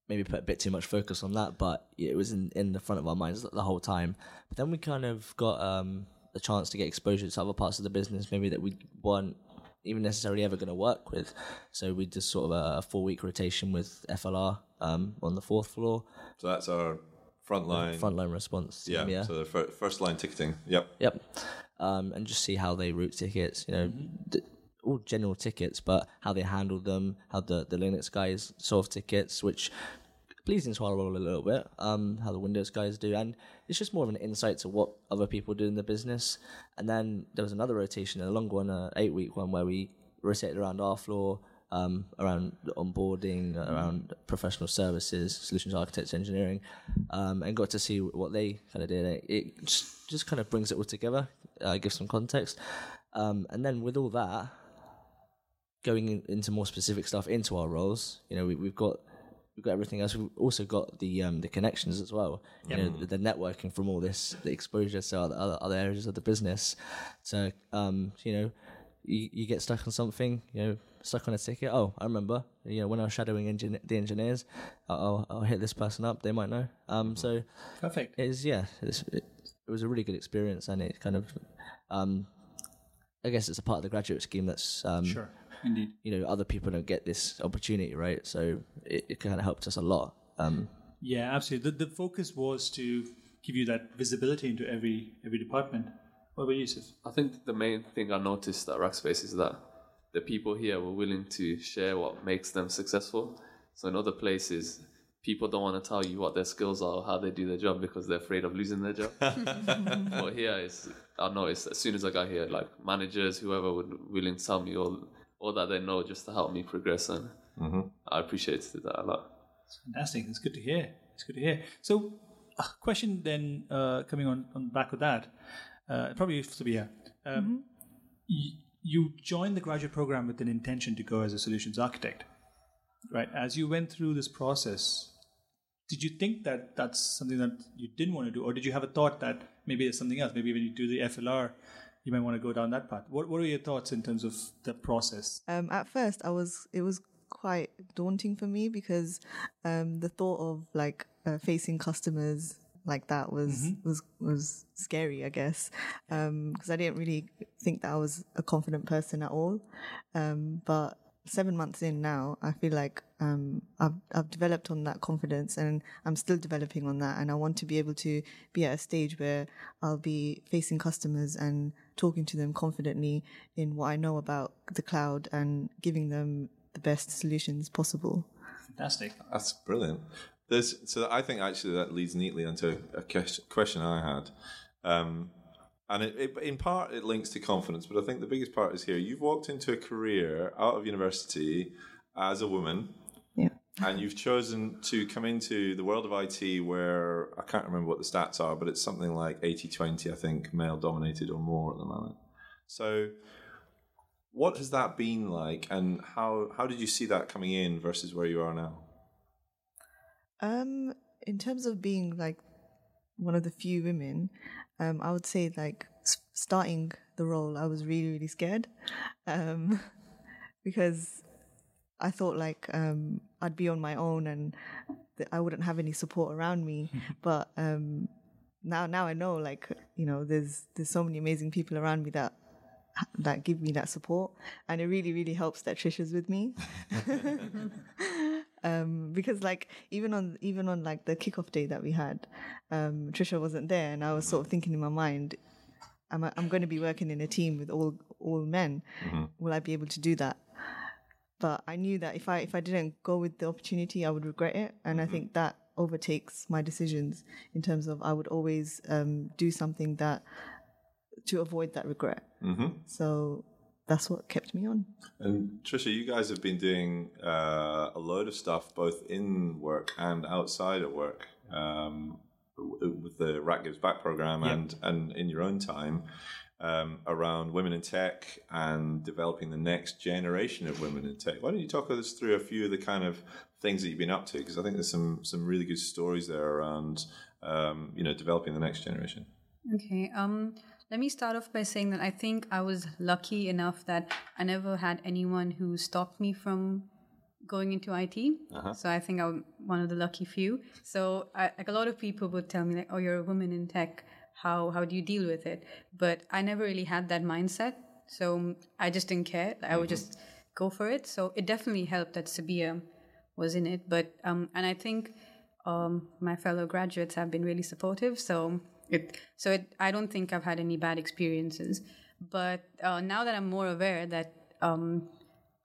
maybe 0.09 0.25
put 0.25 0.39
a 0.39 0.43
bit 0.43 0.59
too 0.59 0.71
much 0.71 0.87
focus 0.87 1.23
on 1.23 1.33
that, 1.33 1.59
but 1.59 1.87
it 1.99 2.17
was 2.17 2.33
in, 2.33 2.51
in 2.57 2.73
the 2.73 2.81
front 2.81 3.01
of 3.01 3.07
our 3.07 3.17
minds 3.17 3.43
the 3.43 3.63
whole 3.63 3.81
time. 3.81 4.17
But 4.49 4.57
then 4.57 4.71
we 4.71 4.79
kind 4.79 5.05
of 5.05 5.37
got 5.37 5.61
um, 5.61 6.07
a 6.35 6.41
chance 6.41 6.71
to 6.71 6.79
get 6.79 6.87
exposure 6.87 7.29
to 7.29 7.41
other 7.41 7.53
parts 7.53 7.79
of 7.79 7.85
the 7.85 7.91
business, 7.91 8.31
maybe 8.31 8.49
that 8.49 8.61
we 8.61 8.77
weren't 9.03 9.37
even 9.85 10.03
necessarily 10.03 10.43
ever 10.45 10.57
going 10.57 10.69
to 10.69 10.75
work 10.75 11.11
with. 11.13 11.33
So 11.73 11.93
we 11.93 12.07
did 12.07 12.23
sort 12.23 12.47
of 12.47 12.51
a, 12.53 12.79
a 12.79 12.83
four 12.83 13.03
week 13.03 13.23
rotation 13.23 13.71
with 13.73 14.05
FLR 14.09 14.59
um, 14.81 15.15
on 15.23 15.35
the 15.35 15.43
fourth 15.43 15.69
floor, 15.69 16.05
So 16.39 16.49
that's 16.49 16.69
our 16.69 16.99
frontline. 17.49 17.99
frontline 17.99 18.33
response. 18.33 18.85
team, 18.85 18.95
yeah. 18.95 19.07
yeah. 19.07 19.23
So 19.23 19.35
the 19.35 19.45
fir- 19.45 19.67
first 19.71 20.01
line 20.01 20.17
ticketing. 20.17 20.55
Yep. 20.67 20.89
Yep. 21.01 21.23
Um, 21.81 22.13
and 22.15 22.27
just 22.27 22.43
see 22.45 22.55
how 22.57 22.75
they 22.75 22.93
route 22.93 23.13
tickets, 23.17 23.67
you 23.69 23.75
know, 23.75 23.93
d- 24.29 24.41
all 24.83 24.99
general 24.99 25.35
tickets, 25.35 25.81
but 25.81 26.09
how 26.21 26.33
they 26.33 26.43
handle 26.43 26.79
them, 26.79 27.17
how 27.29 27.41
the, 27.41 27.67
the 27.69 27.77
Linux 27.77 28.11
guys 28.11 28.53
solve 28.59 28.89
tickets, 28.89 29.43
which 29.43 29.71
bleeds 30.45 30.67
into 30.67 30.85
our 30.85 30.95
role 30.95 31.17
a 31.17 31.19
little 31.19 31.43
bit, 31.43 31.67
um, 31.79 32.19
how 32.23 32.33
the 32.33 32.39
Windows 32.39 32.71
guys 32.71 32.99
do. 32.99 33.15
And 33.15 33.37
it's 33.69 33.79
just 33.79 33.95
more 33.95 34.05
of 34.05 34.11
an 34.11 34.17
insight 34.17 34.59
to 34.59 34.69
what 34.69 34.91
other 35.11 35.27
people 35.27 35.55
do 35.55 35.67
in 35.67 35.75
the 35.75 35.83
business. 35.83 36.39
And 36.77 36.89
then 36.89 37.27
there 37.35 37.43
was 37.43 37.53
another 37.53 37.75
rotation, 37.75 38.21
a 38.21 38.31
long 38.31 38.49
one, 38.49 38.71
an 38.71 38.91
eight 38.97 39.13
week 39.13 39.37
one, 39.37 39.51
where 39.51 39.65
we 39.65 39.91
rotated 40.23 40.59
around 40.59 40.81
our 40.81 40.97
floor, 40.97 41.41
um, 41.73 42.05
around 42.19 42.57
onboarding, 42.77 43.57
around 43.57 44.13
professional 44.27 44.69
services, 44.69 45.37
solutions 45.37 45.75
architects, 45.75 46.15
engineering, 46.15 46.61
um, 47.11 47.43
and 47.43 47.57
got 47.57 47.71
to 47.71 47.79
see 47.79 47.99
what 47.99 48.33
they 48.33 48.61
kind 48.73 48.83
of 48.83 48.89
did. 48.89 49.05
It, 49.05 49.25
it 49.29 49.67
just, 49.67 50.27
kind 50.27 50.41
of 50.41 50.51
brings 50.51 50.71
it 50.71 50.77
all 50.77 50.85
together, 50.85 51.29
uh, 51.61 51.79
gives 51.79 51.97
some 51.97 52.07
context. 52.07 52.59
Um, 53.15 53.47
and 53.51 53.65
then 53.65 53.81
with 53.83 53.97
all 53.97 54.11
that, 54.11 54.49
going 55.85 56.09
in, 56.09 56.23
into 56.29 56.51
more 56.51 56.67
specific 56.67 57.07
stuff 57.07 57.29
into 57.29 57.57
our 57.57 57.69
roles, 57.69 58.21
you 58.29 58.37
know, 58.37 58.47
we, 58.47 58.55
we've 58.55 58.75
got 58.75 59.01
we've 59.57 59.65
got 59.65 59.73
everything 59.73 60.01
else. 60.01 60.15
We've 60.17 60.31
also 60.37 60.65
got 60.65 60.99
the 60.99 61.23
um, 61.23 61.41
the 61.41 61.49
connections 61.49 62.01
as 62.01 62.13
well. 62.13 62.43
You 62.69 62.77
know, 62.77 62.89
the, 62.99 63.07
the 63.07 63.19
networking 63.19 63.73
from 63.73 63.89
all 63.89 64.01
this, 64.01 64.37
the 64.43 64.53
exposure 64.53 65.01
to 65.01 65.21
other 65.21 65.37
other, 65.37 65.59
other 65.61 65.77
areas 65.77 66.07
of 66.07 66.15
the 66.15 66.21
business. 66.21 66.77
So, 67.23 67.53
um, 67.73 68.13
you 68.23 68.33
know, 68.33 68.51
you, 69.05 69.29
you 69.33 69.47
get 69.47 69.63
stuck 69.63 69.87
on 69.87 69.93
something, 69.93 70.43
you 70.53 70.63
know, 70.63 70.77
stuck 71.03 71.29
on 71.29 71.35
a 71.35 71.39
ticket. 71.39 71.71
Oh, 71.73 71.95
I 71.99 72.05
remember. 72.05 72.45
You 72.65 72.81
know, 72.81 72.89
when 72.89 73.01
I 73.01 73.05
was 73.05 73.13
shadowing 73.13 73.47
engin- 73.47 73.81
the 73.85 73.97
engineers, 73.97 74.47
I'll, 74.89 75.27
I'll 75.29 75.43
hit 75.43 75.61
this 75.61 75.75
person 75.75 76.05
up. 76.05 76.23
They 76.23 76.33
might 76.33 76.49
know. 76.49 76.67
Um, 76.89 77.15
so 77.15 77.43
Perfect. 77.81 78.19
it 78.19 78.25
is 78.25 78.45
yeah. 78.45 78.65
It's, 78.81 79.03
it, 79.13 79.25
it 79.67 79.71
was 79.71 79.83
a 79.83 79.89
really 79.89 80.05
good 80.05 80.15
experience, 80.15 80.69
and 80.69 80.83
it 80.83 81.01
kind 81.01 81.17
of, 81.17 81.33
um, 81.91 82.27
I 83.25 83.31
guess 83.31 83.49
it's 83.49 83.59
a 83.59 83.63
part 83.63 83.79
of 83.79 83.83
the 83.83 83.89
graduate 83.89 84.23
scheme 84.23 84.47
that's 84.47 84.85
um, 84.85 85.05
Sure. 85.05 85.29
Indeed. 85.65 85.93
you 86.03 86.19
know 86.19 86.27
other 86.27 86.45
people 86.45 86.71
don't 86.71 86.87
get 86.87 87.05
this 87.05 87.41
opportunity 87.43 87.95
right 87.95 88.27
so 88.27 88.59
it, 88.85 89.07
it 89.09 89.21
kind 89.21 89.35
of 89.35 89.41
helped 89.41 89.67
us 89.67 89.77
a 89.77 89.83
lot 89.83 90.15
um 90.39 90.69
Yeah, 91.01 91.37
absolutely. 91.37 91.71
The, 91.71 91.85
the 91.85 91.91
focus 91.91 92.35
was 92.35 92.71
to 92.71 93.05
give 93.45 93.55
you 93.57 93.67
that 93.67 93.97
visibility 93.99 94.49
into 94.49 94.67
every 94.67 95.13
every 95.27 95.39
department. 95.39 95.87
What 96.35 96.45
about 96.45 96.57
Yusuf? 96.57 96.85
I 97.05 97.11
think 97.11 97.45
the 97.45 97.53
main 97.53 97.85
thing 97.95 98.11
I 98.11 98.19
noticed 98.19 98.69
at 98.69 98.79
Rackspace 98.79 99.23
is 99.23 99.37
that 99.37 99.55
the 100.15 100.23
people 100.23 100.55
here 100.55 100.81
were 100.81 100.93
willing 100.93 101.27
to 101.39 101.59
share 101.59 101.99
what 101.99 102.25
makes 102.25 102.53
them 102.53 102.69
successful. 102.69 103.41
So 103.75 103.89
in 103.89 103.97
other 103.97 104.13
places, 104.13 104.81
people 105.23 105.47
don't 105.49 105.63
want 105.63 105.83
to 105.83 105.87
tell 105.87 106.05
you 106.05 106.19
what 106.19 106.35
their 106.35 106.47
skills 106.47 106.81
are 106.81 106.95
or 106.99 107.05
how 107.05 107.19
they 107.19 107.31
do 107.31 107.47
their 107.47 107.59
job 107.59 107.81
because 107.81 108.07
they're 108.07 108.25
afraid 108.27 108.45
of 108.45 108.55
losing 108.55 108.81
their 108.81 108.95
job. 108.95 109.13
but 109.21 110.33
here, 110.33 110.59
is 110.59 110.89
I 111.19 111.29
noticed 111.29 111.69
as 111.71 111.79
soon 111.79 111.95
as 111.95 112.05
I 112.05 112.11
got 112.11 112.29
here, 112.29 112.47
like 112.47 112.69
managers, 112.85 113.39
whoever 113.39 113.73
would 113.73 113.93
willing 114.11 114.37
to 114.37 114.45
tell 114.45 114.63
me 114.63 114.77
all 114.77 115.07
all 115.45 115.53
that 115.53 115.69
they 115.69 115.79
know 115.79 116.03
just 116.03 116.25
to 116.27 116.33
help 116.33 116.53
me 116.53 116.63
progress, 116.63 117.09
and 117.11 117.29
I 118.09 118.21
appreciated 118.21 118.83
that 118.85 118.97
a 119.03 119.05
lot. 119.11 119.21
It's 119.67 119.79
fantastic. 119.85 120.25
It's 120.29 120.39
good 120.39 120.55
to 120.55 120.61
hear. 120.61 120.85
It's 121.15 121.23
good 121.25 121.35
to 121.35 121.41
hear. 121.41 121.63
So, 121.83 121.95
a 122.59 122.65
question 122.81 123.21
then 123.23 123.65
uh, 123.71 124.03
coming 124.11 124.27
on 124.27 124.47
on 124.57 124.71
back 124.71 124.93
of 124.95 125.01
that, 125.01 125.23
uh, 125.89 126.15
probably 126.17 126.43
to 126.43 126.49
Sabiha. 126.49 126.89
Um, 127.27 127.65
y- 128.29 128.57
you 128.83 129.13
joined 129.23 129.57
the 129.57 129.61
graduate 129.69 129.93
program 129.93 130.27
with 130.27 130.41
an 130.41 130.49
intention 130.49 130.95
to 130.97 131.03
go 131.03 131.21
as 131.27 131.33
a 131.33 131.39
solutions 131.39 131.79
architect, 131.79 132.25
right? 133.13 133.29
As 133.35 133.57
you 133.57 133.69
went 133.69 133.91
through 133.91 134.13
this 134.15 134.29
process, 134.29 135.11
did 135.91 136.03
you 136.03 136.11
think 136.19 136.45
that 136.45 136.77
that's 136.77 137.01
something 137.19 137.39
that 137.39 137.53
you 137.77 137.89
didn't 137.97 138.15
want 138.15 138.27
to 138.29 138.33
do, 138.33 138.45
or 138.45 138.53
did 138.53 138.65
you 138.65 138.73
have 138.73 138.85
a 138.85 138.93
thought 138.99 139.21
that 139.21 139.43
maybe 139.67 139.85
there's 139.85 139.99
something 139.99 140.21
else? 140.21 140.33
Maybe 140.35 140.53
when 140.53 140.63
you 140.63 140.75
do 140.83 140.87
the 140.89 141.01
FLR, 141.13 141.51
you 142.05 142.13
might 142.13 142.21
want 142.21 142.37
to 142.37 142.43
go 142.43 142.53
down 142.53 142.71
that 142.71 142.89
path. 142.89 143.05
What 143.09 143.29
What 143.29 143.41
are 143.41 143.47
your 143.47 143.59
thoughts 143.59 143.93
in 143.93 144.03
terms 144.03 144.25
of 144.25 144.35
the 144.63 144.75
process? 144.75 145.41
Um, 145.49 145.69
at 145.71 145.89
first, 145.89 146.23
I 146.25 146.31
was 146.31 146.67
it 146.73 146.83
was 146.83 147.01
quite 147.31 147.71
daunting 147.95 148.37
for 148.37 148.47
me 148.47 148.69
because 148.69 149.21
um, 149.65 150.01
the 150.01 150.09
thought 150.09 150.39
of 150.41 150.67
like 150.75 151.07
uh, 151.27 151.39
facing 151.39 151.79
customers 151.79 152.57
like 152.87 153.07
that 153.09 153.33
was 153.33 153.73
was 153.83 154.03
was 154.21 154.67
scary, 154.75 155.25
I 155.25 155.31
guess, 155.31 155.71
because 156.09 156.71
I 156.71 156.77
didn't 156.77 156.99
really 156.99 157.27
think 157.61 157.83
that 157.83 157.93
I 157.93 157.97
was 157.97 158.25
a 158.37 158.43
confident 158.43 158.87
person 158.87 159.23
at 159.23 159.31
all. 159.31 159.61
Um, 160.15 160.61
but 160.65 160.99
seven 161.27 161.57
months 161.57 161.83
in 161.83 162.01
now, 162.01 162.37
I 162.43 162.53
feel 162.53 162.73
like 162.73 163.03
um, 163.21 163.63
I've 163.81 163.95
I've 164.13 164.31
developed 164.31 164.71
on 164.71 164.85
that 164.85 165.01
confidence, 165.01 165.57
and 165.57 165.83
I'm 166.05 166.17
still 166.17 166.37
developing 166.37 166.87
on 166.87 166.99
that. 166.99 167.19
And 167.19 167.31
I 167.31 167.35
want 167.35 167.57
to 167.59 167.67
be 167.67 167.79
able 167.79 167.95
to 167.95 168.23
be 168.53 168.65
at 168.65 168.75
a 168.75 168.79
stage 168.79 169.19
where 169.19 169.47
I'll 169.83 169.97
be 169.97 170.43
facing 170.51 170.79
customers 170.79 171.37
and 171.37 171.73
talking 171.97 172.25
to 172.27 172.37
them 172.37 172.53
confidently 172.53 173.25
in 173.57 173.77
what 173.77 173.87
I 173.87 173.97
know 173.97 174.17
about 174.17 174.53
the 174.73 174.83
cloud 174.83 175.29
and 175.33 175.71
giving 175.81 176.11
them 176.11 176.49
the 176.75 176.81
best 176.81 177.11
solutions 177.11 177.69
possible. 177.69 178.27
Fantastic. 178.67 179.13
That's 179.33 179.53
brilliant. 179.53 180.01
There's 180.49 180.77
so 180.91 181.09
I 181.11 181.23
think 181.23 181.41
actually 181.41 181.75
that 181.75 181.95
leads 181.95 182.15
neatly 182.15 182.43
into 182.43 182.79
a 182.95 183.03
question 183.49 183.81
I 183.81 184.15
had, 184.15 184.31
um, 184.85 185.31
and 185.89 186.03
it, 186.03 186.15
it, 186.19 186.39
in 186.43 186.57
part 186.57 186.93
it 186.93 187.05
links 187.05 187.31
to 187.31 187.41
confidence, 187.41 187.87
but 187.87 188.03
I 188.03 188.07
think 188.07 188.21
the 188.21 188.27
biggest 188.27 188.55
part 188.55 188.75
is 188.75 188.85
here. 188.85 188.97
You've 188.97 189.21
walked 189.21 189.49
into 189.49 189.73
a 189.73 189.77
career 189.77 190.53
out 190.59 190.75
of 190.77 190.87
university 190.87 191.73
as 192.17 192.41
a 192.43 192.49
woman, 192.49 192.89
Yeah. 193.37 193.49
and 193.85 194.01
you've 194.01 194.17
chosen 194.17 194.81
to 194.83 195.07
come 195.07 195.25
into 195.25 195.75
the 195.77 195.85
world 195.85 196.07
of 196.07 196.13
IT 196.13 196.61
where 196.61 197.29
I 197.39 197.43
can't 197.43 197.65
remember 197.67 197.89
what 197.89 197.99
the 197.99 198.05
stats 198.05 198.41
are, 198.41 198.57
but 198.57 198.69
it's 198.69 198.81
something 198.83 199.15
like 199.15 199.43
80-20, 199.43 200.11
I 200.13 200.15
think, 200.15 200.55
male 200.55 200.77
dominated 200.77 201.29
or 201.31 201.39
more 201.41 201.73
at 201.73 201.79
the 201.79 201.85
moment. 201.85 202.17
So 202.67 203.09
what 204.33 204.57
has 204.57 204.71
that 204.71 204.97
been 204.97 205.29
like 205.29 205.67
and 205.71 206.01
how 206.17 206.51
how 206.57 206.67
did 206.67 206.81
you 206.81 206.87
see 206.89 207.07
that 207.07 207.29
coming 207.29 207.53
in 207.53 207.79
versus 207.79 208.15
where 208.15 208.27
you 208.27 208.41
are 208.43 208.55
now? 208.55 208.79
Um, 210.41 210.93
in 211.27 211.39
terms 211.39 211.67
of 211.67 211.81
being 211.81 212.17
like 212.17 212.39
one 213.17 213.35
of 213.35 213.45
the 213.45 213.51
few 213.51 213.83
women, 213.85 214.31
um, 214.81 215.01
I 215.03 215.13
would 215.13 215.27
say 215.27 215.53
like 215.57 215.87
starting 216.33 216.93
the 217.17 217.25
role, 217.25 217.57
I 217.57 217.67
was 217.67 217.85
really 217.85 218.13
really 218.13 218.27
scared, 218.27 218.67
um, 219.27 219.81
because 220.65 221.23
I 222.01 222.11
thought 222.11 222.37
like 222.37 222.69
um 222.75 223.21
I'd 223.41 223.57
be 223.57 223.69
on 223.69 223.81
my 223.81 223.95
own 223.97 224.27
and 224.27 224.55
that 225.17 225.29
I 225.33 225.41
wouldn't 225.41 225.63
have 225.65 225.79
any 225.79 225.93
support 225.93 226.35
around 226.35 226.65
me, 226.65 226.91
but 227.23 227.51
um 227.57 228.09
now 228.63 228.87
now 228.87 229.07
I 229.07 229.13
know 229.13 229.37
like 229.37 229.69
you 229.97 230.07
know 230.07 230.25
there's 230.25 230.67
there's 230.75 230.91
so 230.91 231.05
many 231.05 231.19
amazing 231.19 231.51
people 231.51 231.79
around 231.79 232.03
me 232.05 232.11
that 232.11 232.35
that 233.19 233.45
give 233.45 233.61
me 233.61 233.73
that 233.73 233.89
support. 233.89 234.33
And 234.69 234.81
it 234.81 234.87
really 234.87 235.13
really 235.13 235.35
helps 235.35 235.63
that 235.63 235.77
Trisha's 235.77 236.13
with 236.13 236.29
me 236.29 236.55
um, 238.65 239.13
because 239.13 239.43
like 239.43 239.69
even 239.91 240.15
on 240.15 240.39
even 240.41 240.69
on 240.69 240.83
like 240.83 241.05
the 241.05 241.15
kickoff 241.15 241.53
day 241.53 241.67
that 241.67 241.83
we 241.83 241.93
had, 241.93 242.27
um, 242.71 243.11
Trisha 243.13 243.39
wasn't 243.41 243.69
there, 243.69 243.93
and 243.93 244.03
I 244.05 244.13
was 244.15 244.27
sort 244.27 244.45
of 244.45 244.51
thinking 244.51 244.73
in 244.73 244.81
my 244.81 244.89
mind, 244.89 245.37
I'm, 246.11 246.25
I'm 246.37 246.49
going 246.49 246.63
to 246.63 246.67
be 246.67 246.81
working 246.81 247.11
in 247.11 247.21
a 247.21 247.27
team 247.27 247.59
with 247.59 247.71
all 247.71 247.95
all 248.19 248.45
men. 248.47 248.83
Will 249.39 249.53
I 249.53 249.61
be 249.61 249.75
able 249.75 249.87
to 249.87 250.01
do 250.01 250.17
that? 250.17 250.39
But 251.41 251.63
I 251.69 251.77
knew 251.77 251.99
that 251.99 252.17
if 252.17 252.29
I 252.29 252.39
if 252.39 252.55
I 252.55 252.61
didn't 252.61 252.95
go 253.03 253.19
with 253.19 253.39
the 253.39 253.47
opportunity, 253.47 254.05
I 254.07 254.11
would 254.11 254.25
regret 254.25 254.57
it, 254.57 254.75
and 254.85 255.01
I 255.01 255.07
think 255.13 255.35
that 255.35 255.57
overtakes 255.77 256.47
my 256.49 256.63
decisions 256.63 257.25
in 257.53 257.61
terms 257.61 257.87
of 257.89 258.01
I 258.03 258.13
would 258.13 258.29
always 258.29 258.81
um, 258.89 259.31
do 259.37 259.51
something 259.51 259.97
that 259.97 260.23
to 261.27 261.41
avoid 261.41 261.75
that 261.75 261.85
regret. 261.87 262.23
So 262.87 263.45
that's 263.87 264.09
what 264.09 264.29
kept 264.29 264.55
me 264.55 264.67
on. 264.67 264.85
And 265.21 265.59
Trisha, 265.63 265.93
you 265.93 266.07
guys 266.07 266.29
have 266.29 266.43
been 266.43 266.59
doing 266.59 267.11
uh, 267.23 267.91
a 267.95 267.99
load 267.99 268.29
of 268.29 268.35
stuff 268.35 268.75
both 268.75 269.03
in 269.09 269.61
work 269.61 269.93
and 269.99 270.25
outside 270.27 270.83
of 270.83 270.93
work 270.93 271.27
um, 271.53 272.19
with 272.57 273.19
the 273.19 273.41
Rack 273.41 273.65
Gives 273.65 273.79
Back 273.79 274.01
program 274.01 274.43
and, 274.45 274.75
and 274.83 275.13
in 275.13 275.29
your 275.29 275.43
own 275.43 275.59
time 275.59 276.05
um, 276.61 277.01
around 277.07 277.53
women 277.53 277.73
in 277.73 277.83
tech 277.83 278.39
and 278.51 279.05
developing 279.05 279.51
the 279.51 279.57
next 279.57 280.01
generation 280.01 280.67
of 280.67 280.81
women 280.81 281.05
in 281.05 281.17
tech. 281.17 281.43
Why 281.43 281.51
don't 281.51 281.61
you 281.61 281.69
talk 281.69 281.91
us 281.91 282.13
through 282.13 282.35
a 282.35 282.41
few 282.41 282.65
of 282.65 282.71
the 282.71 282.79
kind 282.79 283.05
of 283.05 283.23
things 283.61 283.83
that 283.83 283.89
you've 283.89 283.99
been 283.99 284.11
up 284.11 284.27
to? 284.27 284.39
Because 284.39 284.57
I 284.59 284.63
think 284.63 284.75
there's 284.75 284.91
some 284.91 285.21
some 285.23 285.45
really 285.45 285.65
good 285.65 285.79
stories 285.79 286.27
there 286.27 286.47
around 286.47 287.05
um, 287.43 287.93
you 287.95 288.03
know 288.03 288.15
developing 288.15 288.55
the 288.55 288.61
next 288.61 288.85
generation. 288.85 289.27
Okay. 289.75 290.11
Um, 290.15 290.55
let 290.95 291.01
me 291.01 291.09
start 291.09 291.35
off 291.35 291.53
by 291.53 291.65
saying 291.65 291.91
that 291.91 292.01
I 292.01 292.13
think 292.13 292.47
I 292.53 292.61
was 292.61 292.87
lucky 293.01 293.49
enough 293.49 293.85
that 293.87 294.13
I 294.39 294.45
never 294.45 294.77
had 294.77 295.03
anyone 295.05 295.51
who 295.51 295.77
stopped 295.77 296.21
me 296.21 296.33
from 296.33 296.85
going 297.49 297.73
into 297.73 297.93
IT. 297.93 298.17
So 298.75 298.89
I 298.89 299.01
think 299.01 299.21
I'm 299.21 299.45
one 299.59 299.81
of 299.81 299.89
the 299.89 299.97
lucky 299.97 300.25
few. 300.25 300.61
So 300.85 301.31
I, 301.35 301.51
like 301.59 301.67
a 301.67 301.73
lot 301.73 301.89
of 301.89 301.99
people 301.99 302.29
would 302.29 302.49
tell 302.49 302.65
me 302.65 302.77
like, 302.77 302.87
"Oh, 302.93 302.99
you're 302.99 303.17
a 303.17 303.25
woman 303.25 303.51
in 303.51 303.67
tech. 303.67 304.05
How 304.41 304.71
how 304.71 304.85
do 304.85 304.95
you 304.95 305.03
deal 305.03 305.27
with 305.27 305.47
it?" 305.47 305.65
But 306.05 306.21
I 306.31 306.43
never 306.43 306.63
really 306.63 306.85
had 306.85 307.09
that 307.09 307.25
mindset. 307.25 307.75
So 308.07 308.55
I 308.79 308.89
just 308.91 309.09
didn't 309.09 309.27
care. 309.27 309.57
I 309.65 309.77
would 309.77 309.89
just 309.97 310.17
go 310.55 310.71
for 310.71 310.89
it. 310.97 311.09
So 311.09 311.33
it 311.35 311.45
definitely 311.45 311.87
helped 311.87 312.13
that 312.13 312.27
Sabiha 312.27 312.81
was 313.37 313.57
in 313.57 313.67
it. 313.67 313.89
But 313.89 314.15
um, 314.23 314.49
and 314.55 314.65
I 314.65 314.75
think 314.75 315.11
um, 315.67 316.07
my 316.21 316.37
fellow 316.37 316.67
graduates 316.67 317.17
have 317.17 317.33
been 317.33 317.45
really 317.45 317.67
supportive. 317.73 318.21
So 318.21 318.61
it 318.95 319.19
so 319.37 319.53
it 319.53 319.75
I 319.79 319.91
don't 319.91 320.11
think 320.11 320.33
I've 320.33 320.45
had 320.45 320.61
any 320.61 320.77
bad 320.77 320.99
experiences. 320.99 321.83
But 322.31 322.65
uh, 322.83 323.01
now 323.01 323.25
that 323.25 323.35
I'm 323.35 323.51
more 323.51 323.69
aware 323.69 324.07
that 324.07 324.33
um, 324.63 325.09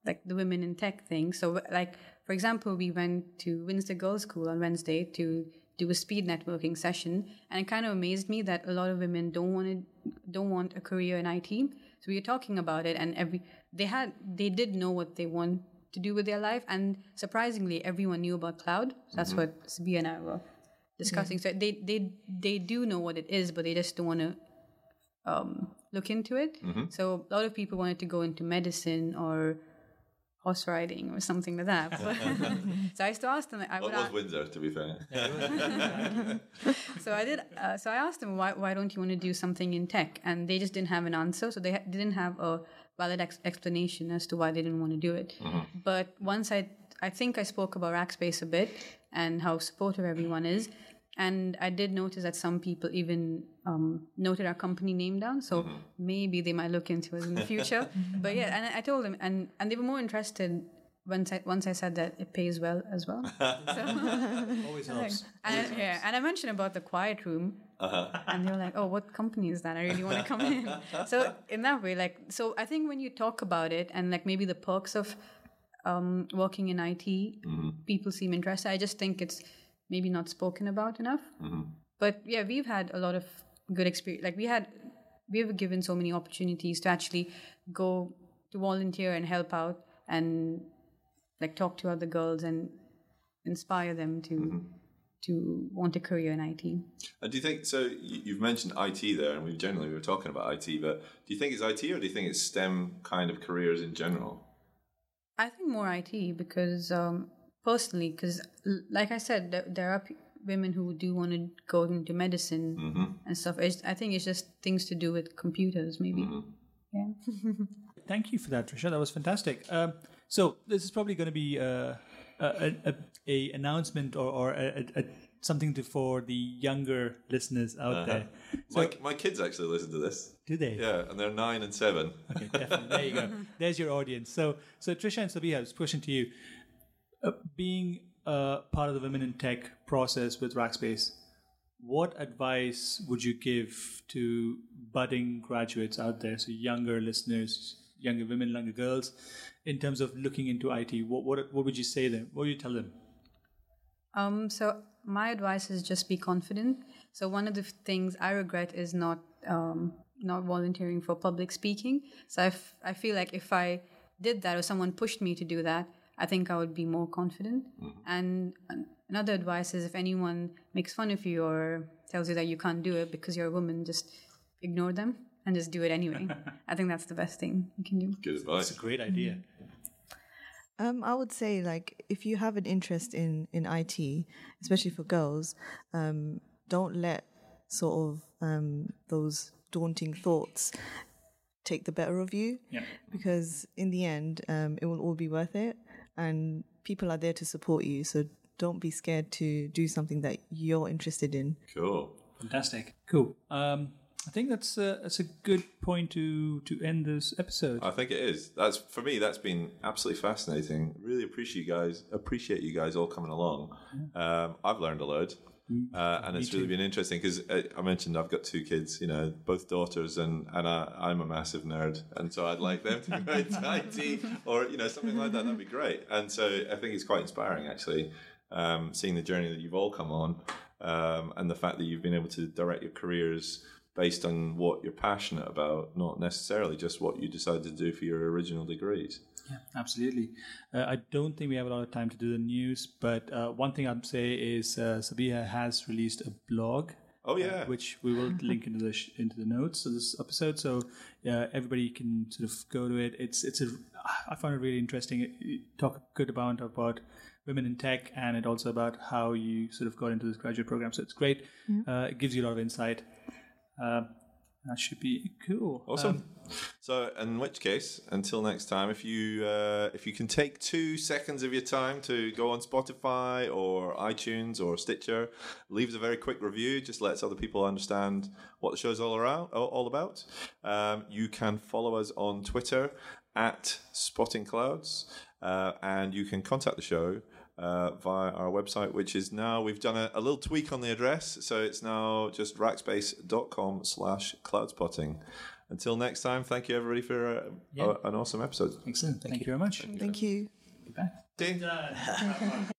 like 0.05 0.21
the 0.25 0.35
women 0.35 0.63
in 0.63 0.75
tech 0.75 1.07
thing. 1.07 1.33
So 1.33 1.61
like 1.71 1.93
for 2.25 2.33
example, 2.33 2.75
we 2.75 2.91
went 2.91 3.39
to 3.39 3.65
Windsor 3.65 3.95
Girls 3.95 4.21
School 4.23 4.49
on 4.49 4.59
Wednesday 4.59 5.03
to 5.15 5.45
do 5.77 5.89
a 5.89 5.95
speed 5.95 6.27
networking 6.27 6.77
session, 6.77 7.25
and 7.49 7.61
it 7.61 7.67
kind 7.67 7.85
of 7.85 7.93
amazed 7.93 8.29
me 8.29 8.41
that 8.43 8.67
a 8.67 8.71
lot 8.71 8.89
of 8.89 8.99
women 8.99 9.31
don't 9.31 9.53
want 9.53 9.85
don't 10.31 10.49
want 10.49 10.75
a 10.75 10.81
career 10.81 11.17
in 11.17 11.25
IT. 11.25 11.49
So 12.01 12.05
we 12.07 12.15
were 12.15 12.29
talking 12.33 12.59
about 12.59 12.85
it, 12.85 12.97
and 12.97 13.15
every 13.15 13.41
they 13.73 13.85
had 13.85 14.13
they 14.35 14.49
did 14.49 14.75
know 14.75 14.91
what 14.91 15.15
they 15.15 15.25
want 15.25 15.61
to 15.93 15.99
do 15.99 16.13
with 16.13 16.25
their 16.25 16.39
life, 16.39 16.63
and 16.67 16.97
surprisingly, 17.15 17.83
everyone 17.83 18.21
knew 18.21 18.35
about 18.35 18.59
cloud. 18.59 18.93
So 19.09 19.15
that's 19.15 19.33
what 19.33 19.67
Sabiha 19.67 19.99
and 19.99 20.07
I 20.07 20.19
were 20.19 20.41
discussing. 21.03 21.37
So 21.39 21.47
they 21.63 21.71
they 21.89 21.99
they 22.47 22.57
do 22.59 22.85
know 22.85 22.99
what 22.99 23.17
it 23.17 23.27
is, 23.39 23.45
but 23.55 23.63
they 23.65 23.73
just 23.81 23.95
don't 23.95 24.05
want 24.13 24.19
to 24.27 24.31
um, 25.25 25.49
look 25.95 26.09
into 26.15 26.35
it. 26.35 26.57
So 26.89 27.25
a 27.31 27.35
lot 27.35 27.45
of 27.45 27.53
people 27.53 27.77
wanted 27.77 27.99
to 27.99 28.05
go 28.05 28.21
into 28.21 28.43
medicine 28.43 29.15
or 29.15 29.57
horse 30.43 30.63
riding 30.67 31.05
or 31.11 31.19
something 31.19 31.57
like 31.57 31.65
that. 31.65 31.89
But 31.91 32.15
so 32.95 33.03
I 33.05 33.09
used 33.09 33.21
to 33.21 33.27
ask 33.27 33.49
them. 33.49 33.59
I 33.69 33.79
What 33.81 33.91
was 33.91 34.01
ask, 34.01 34.13
Windsor, 34.13 34.45
to 34.55 34.59
be 34.59 34.69
fair? 34.77 34.91
so 36.99 37.13
I 37.13 37.25
did. 37.25 37.39
Uh, 37.57 37.77
so 37.77 37.91
I 37.91 37.95
asked 37.95 38.19
them 38.19 38.37
why 38.37 38.53
why 38.53 38.73
don't 38.73 38.91
you 38.95 38.99
want 39.01 39.11
to 39.11 39.21
do 39.29 39.33
something 39.33 39.73
in 39.73 39.87
tech, 39.87 40.19
and 40.23 40.47
they 40.47 40.59
just 40.59 40.73
didn't 40.73 40.89
have 40.95 41.05
an 41.05 41.15
answer. 41.15 41.51
So 41.51 41.59
they 41.59 41.73
ha- 41.77 41.87
didn't 41.89 42.13
have 42.13 42.39
a 42.39 42.61
valid 42.97 43.21
ex- 43.21 43.39
explanation 43.45 44.11
as 44.11 44.27
to 44.27 44.37
why 44.37 44.51
they 44.51 44.61
didn't 44.61 44.79
want 44.83 44.93
to 44.93 45.01
do 45.09 45.13
it. 45.15 45.29
But 45.89 46.05
once 46.33 46.51
I 46.51 46.69
I 47.01 47.09
think 47.09 47.37
I 47.37 47.43
spoke 47.43 47.75
about 47.75 47.93
Rackspace 47.93 48.41
a 48.41 48.45
bit 48.45 48.69
and 49.13 49.41
how 49.41 49.57
supportive 49.57 50.05
everyone 50.05 50.45
is. 50.45 50.69
And 51.19 51.57
I 51.59 51.69
did 51.69 51.91
notice 51.91 52.23
that 52.23 52.35
some 52.35 52.61
people 52.61 52.89
even 52.93 53.43
um, 53.65 54.07
noted 54.17 54.45
our 54.45 54.53
company 54.53 54.93
name 54.93 55.19
down, 55.19 55.41
so 55.41 55.65
maybe 55.97 56.39
they 56.39 56.53
might 56.53 56.71
look 56.71 56.89
into 56.89 57.17
us 57.17 57.25
in 57.25 57.35
the 57.35 57.45
future. 57.45 57.89
but 58.23 58.37
yeah, 58.37 58.55
and 58.55 58.65
I 58.65 58.77
I 58.79 58.81
told 58.81 59.03
them, 59.03 59.17
and, 59.19 59.49
and 59.59 59.69
they 59.69 59.75
were 59.75 59.83
more 59.83 59.99
interested 59.99 60.63
once 61.05 61.33
I 61.33 61.41
once 61.45 61.67
I 61.67 61.73
said 61.73 61.95
that 61.95 62.15
it 62.19 62.31
pays 62.31 62.61
well 62.61 62.81
as 62.95 63.05
well. 63.05 63.21
So, 63.75 63.81
Always 64.67 64.87
helps. 64.93 65.25
and, 65.43 65.77
yeah, 65.77 65.99
and 66.05 66.15
I 66.15 66.21
mentioned 66.21 66.51
about 66.51 66.73
the 66.73 66.79
quiet 66.93 67.25
room, 67.25 67.45
and 67.81 68.47
they 68.47 68.51
were 68.51 68.63
like, 68.65 68.77
"Oh, 68.77 68.85
what 68.85 69.11
company 69.11 69.49
is 69.49 69.61
that? 69.63 69.75
I 69.75 69.83
really 69.89 70.05
want 70.05 70.19
to 70.19 70.23
come 70.23 70.39
in." 70.39 70.71
so 71.05 71.33
in 71.49 71.63
that 71.63 71.83
way, 71.83 71.95
like, 71.95 72.15
so 72.29 72.55
I 72.57 72.63
think 72.63 72.87
when 72.87 73.01
you 73.01 73.09
talk 73.09 73.41
about 73.41 73.73
it 73.73 73.91
and 73.93 74.09
like 74.09 74.25
maybe 74.25 74.45
the 74.45 74.55
perks 74.55 74.95
of 74.95 75.17
um, 75.83 76.29
working 76.33 76.69
in 76.69 76.79
IT, 76.79 77.05
people 77.85 78.11
seem 78.11 78.33
interested. 78.33 78.69
I 78.69 78.77
just 78.77 78.97
think 78.97 79.21
it's 79.21 79.43
maybe 79.89 80.09
not 80.09 80.29
spoken 80.29 80.67
about 80.67 80.99
enough. 80.99 81.21
But 81.99 82.21
yeah, 82.25 82.43
we've 82.43 82.65
had 82.65 82.91
a 82.93 82.99
lot 82.99 83.15
of 83.15 83.25
good 83.73 83.87
experience. 83.87 84.23
Like 84.23 84.37
we 84.37 84.45
had, 84.45 84.67
we 85.29 85.43
were 85.43 85.53
given 85.53 85.81
so 85.81 85.95
many 85.95 86.11
opportunities 86.13 86.79
to 86.81 86.89
actually 86.89 87.29
go 87.73 88.13
to 88.51 88.57
volunteer 88.57 89.13
and 89.13 89.25
help 89.25 89.53
out 89.53 89.83
and 90.07 90.61
like 91.41 91.55
talk 91.55 91.77
to 91.77 91.89
other 91.89 92.05
girls 92.05 92.43
and 92.43 92.69
inspire 93.45 93.93
them 93.93 94.21
to 94.23 94.63
to 95.21 95.67
want 95.73 95.97
a 95.97 95.99
career 95.99 96.31
in 96.31 96.39
IT. 96.39 96.63
And 97.21 97.29
do 97.31 97.37
you 97.37 97.41
think 97.41 97.65
so? 97.65 97.79
you- 97.81 98.21
You've 98.23 98.39
mentioned 98.39 98.71
IT 98.77 99.17
there, 99.17 99.33
and 99.35 99.43
we 99.43 99.57
generally 99.57 99.89
we 99.89 99.93
were 99.93 99.99
talking 99.99 100.29
about 100.31 100.53
IT, 100.53 100.81
but 100.81 101.01
do 101.25 101.33
you 101.33 101.37
think 101.39 101.53
it's 101.53 101.61
IT 101.61 101.91
or 101.91 101.99
do 101.99 102.07
you 102.07 102.13
think 102.13 102.29
it's 102.29 102.41
STEM 102.41 102.95
kind 103.03 103.29
of 103.29 103.41
careers 103.41 103.81
in 103.81 103.93
general? 103.93 104.45
I 105.37 105.49
think 105.49 105.67
more 105.69 105.91
IT 105.93 106.37
because 106.37 106.89
um, 106.91 107.29
personally, 107.69 108.09
because 108.09 108.35
like 108.99 109.11
I 109.11 109.19
said, 109.19 109.51
there, 109.51 109.65
there 109.77 109.89
are 109.91 109.99
p- 109.99 110.15
women 110.51 110.71
who 110.73 110.85
do 111.03 111.09
want 111.19 111.31
to 111.31 111.41
go 111.67 111.83
into 111.83 112.13
medicine 112.13 112.67
and 113.27 113.37
stuff. 113.37 113.59
It's, 113.59 113.79
I 113.91 113.93
think 113.93 114.13
it's 114.15 114.25
just 114.25 114.45
things 114.65 114.85
to 114.85 114.95
do 114.95 115.09
with 115.17 115.35
computers, 115.35 115.99
maybe. 115.99 116.23
Yeah. 116.97 117.09
Thank 118.07 118.31
you 118.33 118.39
for 118.39 118.49
that, 118.55 118.67
Trisha. 118.67 118.89
That 118.89 118.99
was 118.99 119.11
fantastic. 119.11 119.57
Um, 119.69 119.93
so 120.27 120.41
this 120.71 120.83
is 120.83 120.91
probably 120.91 121.15
going 121.15 121.31
to 121.35 121.39
be 121.45 121.59
uh, 121.59 121.93
a, 122.39 122.73
a, 122.89 122.93
a 123.27 123.51
announcement 123.51 124.15
or, 124.15 124.29
or 124.41 124.47
a, 124.53 124.85
a, 124.95 124.99
a 125.01 125.03
something 125.41 125.73
to, 125.73 125.83
for 125.83 126.21
the 126.21 126.33
younger 126.33 127.15
listeners 127.29 127.77
out 127.79 128.07
there. 128.07 128.27
So 128.69 128.81
my, 128.81 128.89
my 129.01 129.13
kids 129.13 129.39
actually 129.39 129.69
listen 129.69 129.91
to 129.91 129.99
this. 129.99 130.35
do 130.45 130.57
they? 130.57 130.73
Yeah, 130.79 131.09
and 131.09 131.19
they're 131.19 131.31
nine 131.31 131.61
and 131.61 131.73
seven. 131.73 132.11
Okay, 132.35 132.49
definitely. 132.51 132.87
There 132.89 133.05
you 133.05 133.13
go. 133.13 133.29
There's 133.59 133.79
your 133.79 133.91
audience. 133.91 134.33
So, 134.33 134.55
so 134.79 134.93
Trisha 134.95 135.19
and 135.21 135.31
Sabiha, 135.31 135.59
this 135.59 135.73
question 135.73 136.01
to 136.01 136.11
you. 136.11 136.27
Uh, 137.23 137.31
being 137.55 137.99
part 138.25 138.89
of 138.89 138.93
the 138.93 138.99
Women 138.99 139.21
in 139.21 139.33
Tech 139.33 139.71
process 139.85 140.39
with 140.39 140.55
Rackspace, 140.55 141.11
what 141.81 142.13
advice 142.17 143.03
would 143.07 143.23
you 143.23 143.33
give 143.33 144.01
to 144.09 144.57
budding 144.91 145.41
graduates 145.41 145.99
out 145.99 146.19
there, 146.19 146.37
so 146.37 146.51
younger 146.51 146.99
listeners, 146.99 147.77
younger 147.99 148.25
women, 148.25 148.49
younger 148.49 148.71
girls, 148.71 149.13
in 149.65 149.79
terms 149.79 150.01
of 150.01 150.15
looking 150.17 150.47
into 150.47 150.71
IT? 150.71 150.91
What, 151.07 151.23
what, 151.23 151.53
what 151.53 151.65
would 151.65 151.77
you 151.77 151.83
say 151.83 152.07
them? 152.07 152.29
What 152.33 152.41
would 152.41 152.49
you 152.49 152.57
tell 152.57 152.73
them? 152.73 152.91
Um, 154.13 154.49
so 154.49 154.81
my 155.05 155.29
advice 155.29 155.69
is 155.69 155.81
just 155.81 156.09
be 156.09 156.17
confident. 156.17 156.77
So 157.13 157.27
one 157.29 157.47
of 157.47 157.53
the 157.53 157.63
things 157.63 158.15
I 158.19 158.31
regret 158.31 158.73
is 158.75 158.93
not 158.93 159.19
um, 159.47 159.93
not 160.21 160.43
volunteering 160.43 161.01
for 161.01 161.15
public 161.15 161.51
speaking. 161.51 162.01
So 162.27 162.43
I, 162.43 162.47
f- 162.47 162.75
I 162.83 162.93
feel 162.93 163.15
like 163.15 163.33
if 163.33 163.53
I 163.53 163.81
did 164.19 164.41
that 164.41 164.57
or 164.57 164.61
someone 164.61 164.91
pushed 164.91 165.21
me 165.21 165.33
to 165.35 165.45
do 165.45 165.63
that, 165.63 165.87
I 166.19 166.25
think 166.25 166.51
I 166.51 166.57
would 166.57 166.73
be 166.75 166.85
more 166.85 167.07
confident. 167.07 167.63
And 168.05 168.53
another 169.09 169.33
advice 169.33 169.73
is 169.73 169.85
if 169.85 169.95
anyone 169.95 170.51
makes 170.73 170.93
fun 170.93 171.09
of 171.11 171.25
you 171.25 171.43
or 171.45 171.87
tells 172.11 172.27
you 172.29 172.35
that 172.35 172.45
you 172.47 172.57
can't 172.57 172.83
do 172.83 172.95
it 172.97 173.11
because 173.11 173.35
you're 173.37 173.47
a 173.47 173.51
woman, 173.51 173.85
just 173.85 174.11
ignore 174.61 174.91
them 174.93 175.15
and 175.45 175.55
just 175.55 175.71
do 175.71 175.81
it 175.83 175.91
anyway. 175.91 176.27
I 176.67 176.75
think 176.75 176.89
that's 176.89 177.05
the 177.05 177.15
best 177.15 177.39
thing 177.39 177.71
you 177.77 177.83
can 177.83 177.99
do. 177.99 178.07
Good 178.21 178.33
It's 178.33 178.41
advice. 178.41 178.71
a 178.71 178.75
great 178.75 178.99
idea. 179.01 179.37
Um, 180.77 181.03
I 181.03 181.13
would 181.13 181.31
say 181.31 181.61
like 181.61 182.05
if 182.09 182.25
you 182.25 182.37
have 182.37 182.55
an 182.55 182.65
interest 182.65 183.13
in 183.13 183.47
in 183.51 183.65
IT, 183.65 184.25
especially 184.61 184.91
for 184.91 185.03
girls, 185.03 185.55
um, 185.93 186.39
don't 186.69 186.95
let 186.95 187.25
sort 187.67 187.95
of 188.09 188.21
um, 188.41 188.87
those 189.09 189.51
daunting 189.71 190.13
thoughts 190.13 190.71
take 191.65 191.83
the 191.83 191.91
better 191.91 192.19
of 192.19 192.33
you. 192.33 192.59
Yeah. 192.71 192.83
Because 193.11 193.67
in 193.75 193.89
the 193.91 194.05
end, 194.05 194.41
um, 194.47 194.77
it 194.81 194.85
will 194.85 195.01
all 195.01 195.15
be 195.15 195.27
worth 195.27 195.53
it, 195.55 195.75
and 196.19 196.63
people 196.83 197.11
are 197.11 197.17
there 197.17 197.33
to 197.33 197.45
support 197.45 197.85
you. 197.85 198.03
So 198.03 198.25
don't 198.57 198.79
be 198.79 198.91
scared 198.91 199.31
to 199.31 199.69
do 199.69 199.87
something 199.87 200.21
that 200.21 200.37
you're 200.51 200.89
interested 200.89 201.33
in. 201.33 201.55
Cool. 201.73 202.11
Fantastic. 202.41 202.95
Cool. 203.07 203.35
Um, 203.49 203.93
I 204.27 204.31
think 204.31 204.49
that's 204.49 204.77
a, 204.77 204.99
that's 205.01 205.19
a 205.19 205.23
good 205.23 205.63
point 205.81 206.11
to 206.11 206.59
to 206.61 206.83
end 206.83 207.05
this 207.05 207.33
episode. 207.39 207.79
I 207.81 207.91
think 207.91 208.11
it 208.11 208.19
is. 208.19 208.49
That's 208.49 208.77
for 208.77 209.01
me. 209.01 209.17
That's 209.17 209.37
been 209.37 209.71
absolutely 209.83 210.21
fascinating. 210.21 210.93
Really 211.01 211.23
appreciate 211.23 211.65
you 211.65 211.73
guys. 211.73 212.03
Appreciate 212.11 212.61
you 212.61 212.73
guys 212.73 212.95
all 212.95 213.07
coming 213.07 213.31
along. 213.31 213.75
Um, 214.15 214.55
I've 214.63 214.79
learned 214.79 215.01
a 215.01 215.05
load. 215.05 215.33
Uh, 215.93 216.21
and 216.23 216.35
it's 216.37 216.51
really 216.51 216.65
been 216.65 216.79
interesting 216.79 217.19
because 217.19 217.47
uh, 217.47 217.61
I 217.77 217.81
mentioned 217.81 218.17
I've 218.17 218.29
got 218.29 218.43
two 218.43 218.63
kids, 218.63 218.99
you 218.99 219.07
know, 219.07 219.31
both 219.45 219.69
daughters, 219.69 220.17
and 220.17 220.47
and 220.53 220.67
I, 220.67 220.91
I'm 220.97 221.21
a 221.21 221.25
massive 221.25 221.61
nerd, 221.63 222.01
and 222.17 222.33
so 222.33 222.47
I'd 222.47 222.59
like 222.59 222.83
them 222.83 223.01
to 223.03 223.19
go 223.19 223.33
into 223.33 223.61
IT 223.63 224.25
or 224.45 224.67
you 224.67 224.77
know 224.77 224.87
something 224.87 225.15
like 225.15 225.31
that. 225.33 225.43
That'd 225.43 225.59
be 225.59 225.65
great. 225.65 226.03
And 226.09 226.31
so 226.31 226.47
I 226.47 226.75
think 226.75 226.95
it's 226.95 227.03
quite 227.03 227.21
inspiring 227.21 227.67
actually, 227.67 228.11
um, 228.51 228.93
seeing 228.93 229.13
the 229.13 229.21
journey 229.21 229.49
that 229.49 229.59
you've 229.59 229.75
all 229.75 229.91
come 229.91 230.11
on, 230.11 230.37
um, 230.81 231.33
and 231.37 231.49
the 231.49 231.55
fact 231.55 231.77
that 231.77 231.83
you've 231.83 232.01
been 232.01 232.15
able 232.15 232.29
to 232.29 232.47
direct 232.47 232.81
your 232.81 232.91
careers 232.91 233.63
based 233.99 234.23
on 234.23 234.55
what 234.55 234.81
you're 234.81 234.93
passionate 234.93 235.45
about, 235.45 235.89
not 235.97 236.21
necessarily 236.21 236.77
just 236.77 237.01
what 237.01 237.21
you 237.21 237.27
decided 237.27 237.63
to 237.63 237.71
do 237.71 237.91
for 237.91 238.05
your 238.05 238.31
original 238.31 238.63
degrees. 238.63 239.19
Yeah, 239.51 239.57
absolutely. 239.75 240.29
Uh, 240.73 240.85
I 240.87 240.99
don't 241.11 241.35
think 241.35 241.49
we 241.49 241.57
have 241.57 241.67
a 241.67 241.69
lot 241.69 241.83
of 241.83 241.91
time 241.91 242.09
to 242.09 242.15
do 242.15 242.31
the 242.31 242.37
news, 242.37 242.87
but 242.87 243.31
uh, 243.33 243.49
one 243.49 243.73
thing 243.73 243.87
I'd 243.87 244.05
say 244.05 244.35
is 244.35 244.77
uh, 244.77 245.01
Sabiha 245.01 245.45
has 245.45 245.89
released 245.89 246.21
a 246.21 246.31
blog. 246.47 246.91
Oh 247.25 247.35
yeah, 247.35 247.65
which 247.65 247.97
we 248.01 248.13
will 248.13 248.31
link 248.41 248.65
into 248.65 248.79
the 248.79 248.93
sh- 248.93 249.11
into 249.17 249.35
the 249.35 249.45
notes 249.45 249.85
of 249.85 249.93
this 249.93 250.17
episode, 250.17 250.57
so 250.57 250.81
yeah, 251.21 251.47
everybody 251.51 251.89
can 251.89 252.27
sort 252.29 252.49
of 252.49 252.55
go 252.69 252.87
to 252.87 252.97
it. 252.97 253.15
It's 253.19 253.43
it's 253.43 253.59
a 253.59 253.67
I 254.29 254.35
found 254.35 254.53
it 254.55 254.61
really 254.61 254.79
interesting. 254.79 255.19
It, 255.21 255.31
it 255.41 255.61
talk 255.77 255.97
a 255.97 256.01
good 256.13 256.29
amount 256.29 256.61
about 256.61 257.01
women 257.45 257.65
in 257.65 257.75
tech, 257.75 258.13
and 258.15 258.37
it 258.37 258.45
also 258.45 258.69
about 258.69 258.97
how 259.09 259.33
you 259.33 259.69
sort 259.71 259.87
of 259.87 259.97
got 259.97 260.13
into 260.13 260.25
this 260.25 260.37
graduate 260.37 260.67
program. 260.67 260.93
So 260.93 261.03
it's 261.03 261.13
great. 261.13 261.43
Uh, 261.87 262.07
it 262.11 262.17
gives 262.17 262.35
you 262.35 262.43
a 262.43 262.45
lot 262.45 262.53
of 262.53 262.59
insight. 262.59 263.01
Uh, 263.81 264.01
that 264.65 264.77
should 264.77 264.99
be 264.99 265.31
cool. 265.47 265.83
Awesome. 265.87 266.17
Um, 266.17 266.23
so, 266.81 267.11
in 267.19 267.39
which 267.39 267.59
case, 267.59 268.01
until 268.11 268.41
next 268.41 268.65
time, 268.65 268.89
if 268.89 269.05
you 269.05 269.45
uh, 269.45 269.89
if 269.93 270.05
you 270.05 270.13
can 270.13 270.27
take 270.27 270.59
two 270.59 270.97
seconds 270.97 271.43
of 271.43 271.53
your 271.53 271.61
time 271.61 272.01
to 272.01 272.31
go 272.33 272.51
on 272.51 272.59
Spotify 272.59 273.53
or 273.53 273.95
iTunes 273.95 274.61
or 274.61 274.77
Stitcher, 274.77 275.29
leave 275.69 275.89
us 275.89 275.95
a 275.95 275.99
very 275.99 276.17
quick 276.17 276.41
review. 276.41 276.81
Just 276.81 277.01
lets 277.01 277.23
other 277.23 277.35
people 277.35 277.63
understand 277.63 278.29
what 278.59 278.71
the 278.71 278.77
show's 278.77 278.99
all 278.99 279.15
around, 279.15 279.49
all 279.53 279.67
all 279.67 279.87
about. 279.87 280.23
Um, 280.63 281.05
you 281.09 281.29
can 281.29 281.57
follow 281.57 281.95
us 281.95 282.11
on 282.17 282.43
Twitter 282.43 282.91
at 283.35 283.79
Spotting 283.93 284.43
Clouds, 284.43 285.11
uh, 285.41 285.73
and 285.81 286.13
you 286.13 286.25
can 286.25 286.41
contact 286.41 286.75
the 286.75 286.81
show 286.81 287.21
uh, 287.59 287.91
via 287.95 288.31
our 288.31 288.49
website, 288.49 288.93
which 288.93 289.15
is 289.15 289.31
now, 289.31 289.61
we've 289.61 289.79
done 289.79 289.97
a, 289.97 290.09
a 290.13 290.21
little 290.21 290.37
tweak 290.37 290.71
on 290.71 290.81
the 290.81 290.91
address. 290.91 291.37
So 291.41 291.61
it's 291.61 291.83
now 291.83 292.29
just 292.31 292.57
rackspace.com 292.57 293.83
slash 293.83 294.35
cloudspotting. 294.43 295.17
Until 295.69 295.95
next 295.97 296.21
time, 296.21 296.43
thank 296.43 296.69
you 296.69 296.75
everybody 296.77 297.01
for 297.01 297.37
uh, 297.37 297.43
Yeah. 297.73 297.93
an 298.03 298.15
awesome 298.15 298.41
episode. 298.41 298.75
excellent. 298.87 299.21
Thank, 299.21 299.39
you 299.41 299.45
very 299.45 299.59
much. 299.59 299.81
Thank 299.99 300.21
you. 300.21 300.49
Be 300.85 300.91
back. 300.91 301.13
Ding. 301.37 301.63